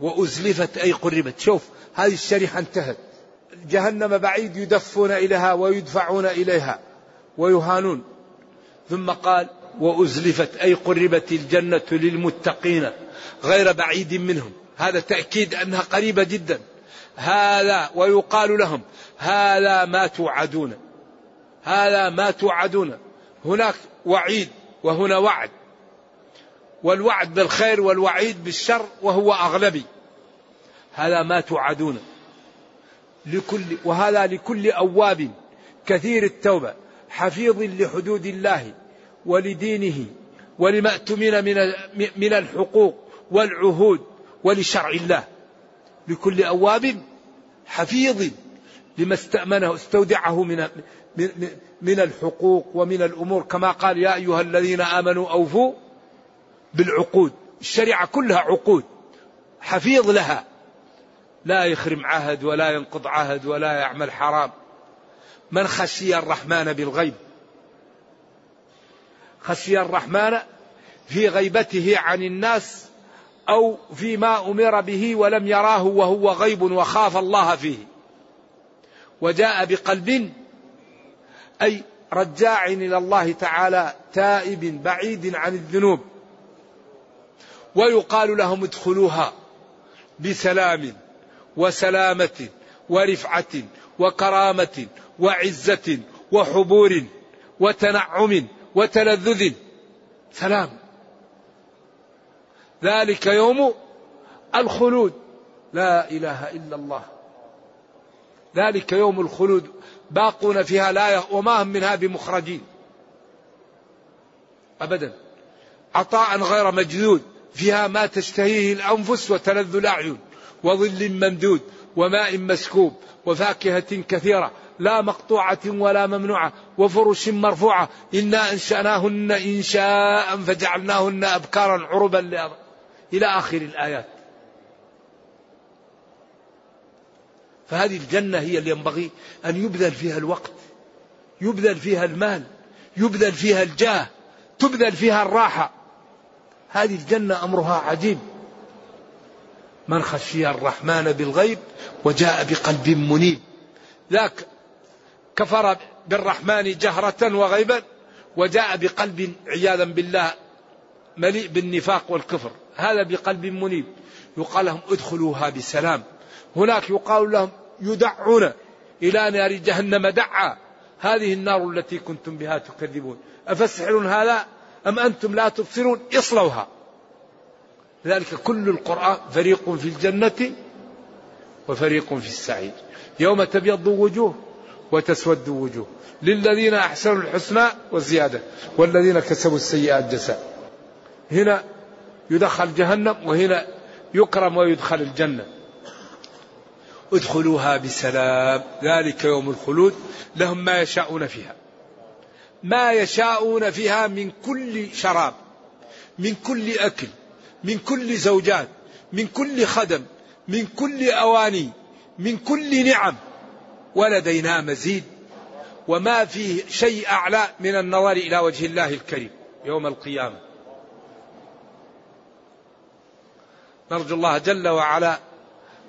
وأزلفت 0.00 0.78
أي 0.78 0.92
قربت. 0.92 1.40
شوف 1.40 1.62
هذه 1.94 2.14
الشريحة 2.14 2.58
انتهت. 2.58 2.96
جهنم 3.68 4.18
بعيد 4.18 4.56
يدفون 4.56 5.10
إليها 5.10 5.52
ويدفعون 5.52 6.26
إليها 6.26 6.80
ويهانون. 7.38 8.04
ثم 8.90 9.10
قال 9.10 9.48
وأزلفت 9.80 10.56
أي 10.56 10.74
قربت 10.74 11.32
الجنة 11.32 11.82
للمتقين. 11.92 12.90
غير 13.44 13.72
بعيد 13.72 14.14
منهم. 14.14 14.52
هذا 14.76 15.00
تأكيد 15.00 15.54
أنها 15.54 15.80
قريبة 15.80 16.22
جدا. 16.22 16.60
هذا 17.16 17.90
ويقال 17.94 18.58
لهم 18.58 18.80
هذا 19.18 19.84
ما 19.84 20.06
توعدون. 20.06 20.72
هذا 21.64 22.10
ما 22.10 22.30
توعدون. 22.30 22.98
هناك 23.44 23.74
وعيد 24.06 24.48
وهنا 24.82 25.18
وعد. 25.18 25.50
والوعد 26.82 27.34
بالخير 27.34 27.80
والوعيد 27.80 28.44
بالشر 28.44 28.86
وهو 29.02 29.32
أغلبي. 29.32 29.82
هذا 30.94 31.22
ما 31.22 31.40
توعدون. 31.40 31.98
لكل 33.26 33.62
وهذا 33.84 34.26
لكل 34.26 34.70
أواب 34.70 35.30
كثير 35.86 36.24
التوبة 36.24 36.74
حفيظ 37.08 37.62
لحدود 37.62 38.26
الله 38.26 38.72
ولدينه 39.26 40.06
ولما 40.58 40.92
اؤتمن 40.92 41.44
من 41.44 41.72
من 42.16 42.32
الحقوق. 42.32 43.05
والعهود 43.30 44.00
ولشرع 44.44 44.88
الله 44.88 45.24
لكل 46.08 46.42
أواب 46.42 47.02
حفيظ 47.66 48.30
لما 48.98 49.14
استأمنه 49.14 49.74
استودعه 49.74 50.42
من 50.42 50.68
من 51.82 52.00
الحقوق 52.00 52.66
ومن 52.74 53.02
الأمور. 53.02 53.42
كما 53.42 53.70
قال 53.70 53.98
يا 53.98 54.14
أيها 54.14 54.40
الذين 54.40 54.80
آمنوا 54.80 55.30
أوفوا 55.30 55.72
بالعقود. 56.74 57.32
الشريعة 57.60 58.06
كلها 58.06 58.38
عقود. 58.38 58.84
حفيظ 59.60 60.10
لها. 60.10 60.44
لا 61.44 61.64
يخرم 61.64 62.06
عهد 62.06 62.44
ولا 62.44 62.70
ينقض 62.70 63.06
عهد 63.06 63.46
ولا 63.46 63.72
يعمل 63.72 64.10
حرام. 64.10 64.50
من 65.50 65.66
خشي 65.66 66.18
الرحمن 66.18 66.72
بالغيب؟ 66.72 67.14
خشي 69.40 69.80
الرحمن 69.80 70.38
في 71.08 71.28
غيبته 71.28 71.98
عن 71.98 72.22
الناس 72.22 72.88
أو 73.48 73.76
فيما 73.94 74.50
أمر 74.50 74.80
به 74.80 75.16
ولم 75.16 75.46
يراه 75.46 75.82
وهو 75.82 76.30
غيب 76.30 76.62
وخاف 76.62 77.16
الله 77.16 77.56
فيه. 77.56 77.78
وجاء 79.20 79.64
بقلب 79.64 80.32
أي 81.62 81.82
رجاع 82.12 82.66
إلى 82.66 82.98
الله 82.98 83.32
تعالى 83.32 83.94
تائب 84.12 84.82
بعيد 84.82 85.34
عن 85.34 85.54
الذنوب. 85.54 86.00
ويقال 87.74 88.36
لهم 88.36 88.64
ادخلوها 88.64 89.32
بسلام 90.20 90.96
وسلامة 91.56 92.48
ورفعة 92.88 93.62
وكرامة 93.98 94.86
وعزة 95.18 95.98
وحبور 96.32 97.02
وتنعم 97.60 98.46
وتلذذ. 98.74 99.52
سلام. 100.32 100.85
ذلك 102.84 103.26
يوم 103.26 103.74
الخلود. 104.54 105.12
لا 105.72 106.10
إله 106.10 106.50
إلا 106.50 106.76
الله. 106.76 107.02
ذلك 108.56 108.92
يوم 108.92 109.20
الخلود. 109.20 109.70
باقون 110.10 110.62
فيها 110.62 110.92
لا 110.92 111.22
وما 111.30 111.62
هم 111.62 111.68
منها 111.68 111.94
بمخرجين. 111.94 112.60
ابدا. 114.80 115.12
عطاء 115.94 116.38
غير 116.38 116.70
مجدود 116.70 117.22
فيها 117.54 117.88
ما 117.88 118.06
تشتهيه 118.06 118.72
الأنفس 118.72 119.30
وتلذ 119.30 119.76
الأعين. 119.76 120.18
وظل 120.64 121.08
ممدود. 121.12 121.60
وماء 121.96 122.38
مسكوب. 122.38 122.96
وفاكهة 123.26 124.02
كثيرة. 124.08 124.50
لا 124.78 125.02
مقطوعة 125.02 125.58
ولا 125.66 126.06
ممنوعة. 126.06 126.52
وفرش 126.78 127.28
مرفوعة. 127.28 127.88
إنا 128.14 128.52
أنشأناهن 128.52 129.32
إنشاء 129.32 130.36
فجعلناهن 130.36 131.24
أبكارا 131.24 131.86
عربا 131.86 132.18
لأض... 132.18 132.65
إلى 133.12 133.26
آخر 133.26 133.56
الآيات. 133.56 134.06
فهذه 137.68 137.96
الجنة 137.96 138.38
هي 138.38 138.58
اللي 138.58 138.70
ينبغي 138.70 139.10
أن 139.44 139.64
يبذل 139.64 139.92
فيها 139.92 140.18
الوقت 140.18 140.52
يبذل 141.40 141.76
فيها 141.76 142.04
المال 142.04 142.42
يبذل 142.96 143.32
فيها 143.32 143.62
الجاه 143.62 144.06
تبذل 144.58 144.92
فيها 144.92 145.22
الراحة. 145.22 145.70
هذه 146.68 146.94
الجنة 146.94 147.44
أمرها 147.44 147.74
عجيب. 147.74 148.18
من 149.88 150.02
خشي 150.02 150.50
الرحمن 150.50 151.12
بالغيب 151.12 151.58
وجاء 152.04 152.44
بقلب 152.50 152.88
منيب. 152.88 153.40
ذاك 154.12 154.46
كفر 155.36 155.76
بالرحمن 156.08 156.78
جهرة 156.78 157.36
وغيبا 157.36 157.82
وجاء 158.36 158.76
بقلب 158.76 159.34
عياذا 159.46 159.84
بالله 159.84 160.34
مليء 161.16 161.46
بالنفاق 161.46 162.04
والكفر. 162.08 162.50
هذا 162.76 163.02
بقلب 163.02 163.46
منيب. 163.46 163.84
يقال 164.38 164.66
لهم 164.66 164.80
ادخلوها 164.90 165.50
بسلام. 165.50 166.02
هناك 166.56 166.90
يقال 166.90 167.30
لهم 167.30 167.50
يدعون 167.80 168.52
إلى 169.02 169.30
نار 169.30 169.52
جهنم 169.52 170.06
دعا. 170.06 170.56
هذه 171.00 171.32
النار 171.32 171.70
التي 171.70 171.98
كنتم 171.98 172.36
بها 172.36 172.58
تكذبون. 172.58 173.18
أفسحر 173.48 173.98
هذا 173.98 174.46
أم 174.86 174.98
أنتم 174.98 175.34
لا 175.34 175.48
تبصرون؟ 175.48 176.00
اصلوها. 176.14 176.68
لذلك 178.04 178.34
كل 178.34 178.68
القرآن 178.68 179.16
فريق 179.32 179.70
في 179.70 179.88
الجنة 179.88 180.52
وفريق 181.68 182.14
في 182.14 182.28
السعير. 182.28 182.72
يوم 183.20 183.44
تبيض 183.44 183.86
وجوه 183.86 184.34
وتسود 184.92 185.48
وجوه. 185.48 185.86
للذين 186.22 186.74
أحسنوا 186.74 187.22
الحسنى 187.22 187.64
والزيادة 187.92 188.40
والذين 188.78 189.20
كسبوا 189.20 189.56
السيئات 189.56 190.12
جزاء 190.12 190.56
هنا 191.32 191.64
يدخل 192.30 192.74
جهنم 192.74 193.16
وهنا 193.24 193.66
يكرم 194.14 194.56
ويدخل 194.56 195.00
الجنة. 195.00 195.46
ادخلوها 197.12 197.76
بسلام. 197.76 198.62
ذلك 198.84 199.24
يوم 199.24 199.50
الخلود. 199.50 199.94
لهم 200.36 200.64
ما 200.64 200.80
يشاءون 200.80 201.26
فيها. 201.26 201.54
ما 202.62 202.92
يشاءون 202.92 203.70
فيها 203.70 204.06
من 204.06 204.32
كل 204.46 204.94
شراب 204.94 205.34
من 206.18 206.34
كل 206.34 206.78
أكل 206.78 207.06
من 207.64 207.78
كل 207.78 208.16
زوجات 208.16 208.68
من 209.12 209.26
كل 209.26 209.66
خدم 209.66 210.02
من 210.48 210.66
كل 210.66 211.10
أواني 211.10 211.70
من 212.18 212.36
كل 212.36 212.86
نعم. 212.86 213.16
ولدينا 213.94 214.60
مزيد. 214.60 215.04
وما 215.88 216.24
فيه 216.24 216.62
شيء 216.68 217.08
أعلى 217.08 217.48
من 217.60 217.74
النظر 217.74 218.12
إلى 218.12 218.38
وجه 218.38 218.66
الله 218.66 218.88
الكريم. 218.88 219.30
يوم 219.64 219.86
القيامة. 219.86 220.45
نرجو 223.92 224.14
الله 224.14 224.38
جل 224.38 224.68
وعلا 224.68 225.18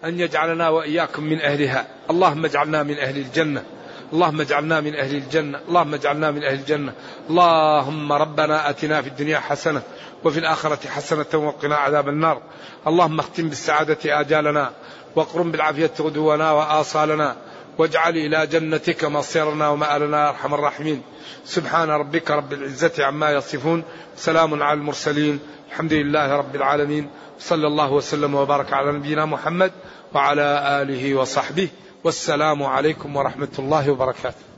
أن 0.05 0.19
يجعلنا 0.19 0.69
وإياكم 0.69 1.23
من 1.23 1.41
أهلها. 1.41 1.87
اللهم 2.09 2.45
اجعلنا 2.45 2.83
من 2.83 2.97
أهل 2.97 3.17
الجنة. 3.17 3.63
اللهم 4.13 4.41
اجعلنا 4.41 4.81
من 4.81 4.95
أهل 4.95 5.15
الجنة. 5.15 5.59
اللهم 5.67 5.93
اجعلنا 5.93 6.31
من 6.31 6.43
أهل 6.43 6.53
الجنة. 6.53 6.93
اللهم 7.29 8.13
ربنا 8.13 8.69
أتنا 8.69 9.01
في 9.01 9.07
الدنيا 9.07 9.39
حسنة 9.39 9.81
وفي 10.23 10.39
الآخرة 10.39 10.87
حسنة 10.87 11.25
وقنا 11.33 11.75
عذاب 11.75 12.09
النار. 12.09 12.41
اللهم 12.87 13.19
اختم 13.19 13.49
بالسعادة 13.49 14.19
آجالنا 14.19 14.71
واقرم 15.15 15.51
بالعافية 15.51 15.91
غدونا 15.99 16.51
وآصالنا 16.51 17.35
واجعل 17.77 18.17
إلى 18.17 18.47
جنتك 18.47 19.03
مصيرنا 19.05 19.69
ومآلنا 19.69 20.23
يا 20.23 20.29
أرحم 20.29 20.53
الراحمين. 20.53 21.01
سبحان 21.45 21.89
ربك 21.89 22.31
رب 22.31 22.53
العزة 22.53 23.05
عما 23.05 23.31
يصفون. 23.31 23.83
سلام 24.17 24.63
على 24.63 24.77
المرسلين. 24.77 25.39
الحمد 25.67 25.93
لله 25.93 26.35
رب 26.35 26.55
العالمين. 26.55 27.09
صلى 27.39 27.67
الله 27.67 27.91
وسلم 27.91 28.35
وبارك 28.35 28.73
على 28.73 28.91
نبينا 28.91 29.25
محمد 29.25 29.71
وعلى 30.13 30.81
آله 30.81 31.15
وصحبه. 31.15 31.69
والسلام 32.03 32.63
عليكم 32.63 33.15
ورحمة 33.15 33.53
الله 33.59 33.91
وبركاته. 33.91 34.56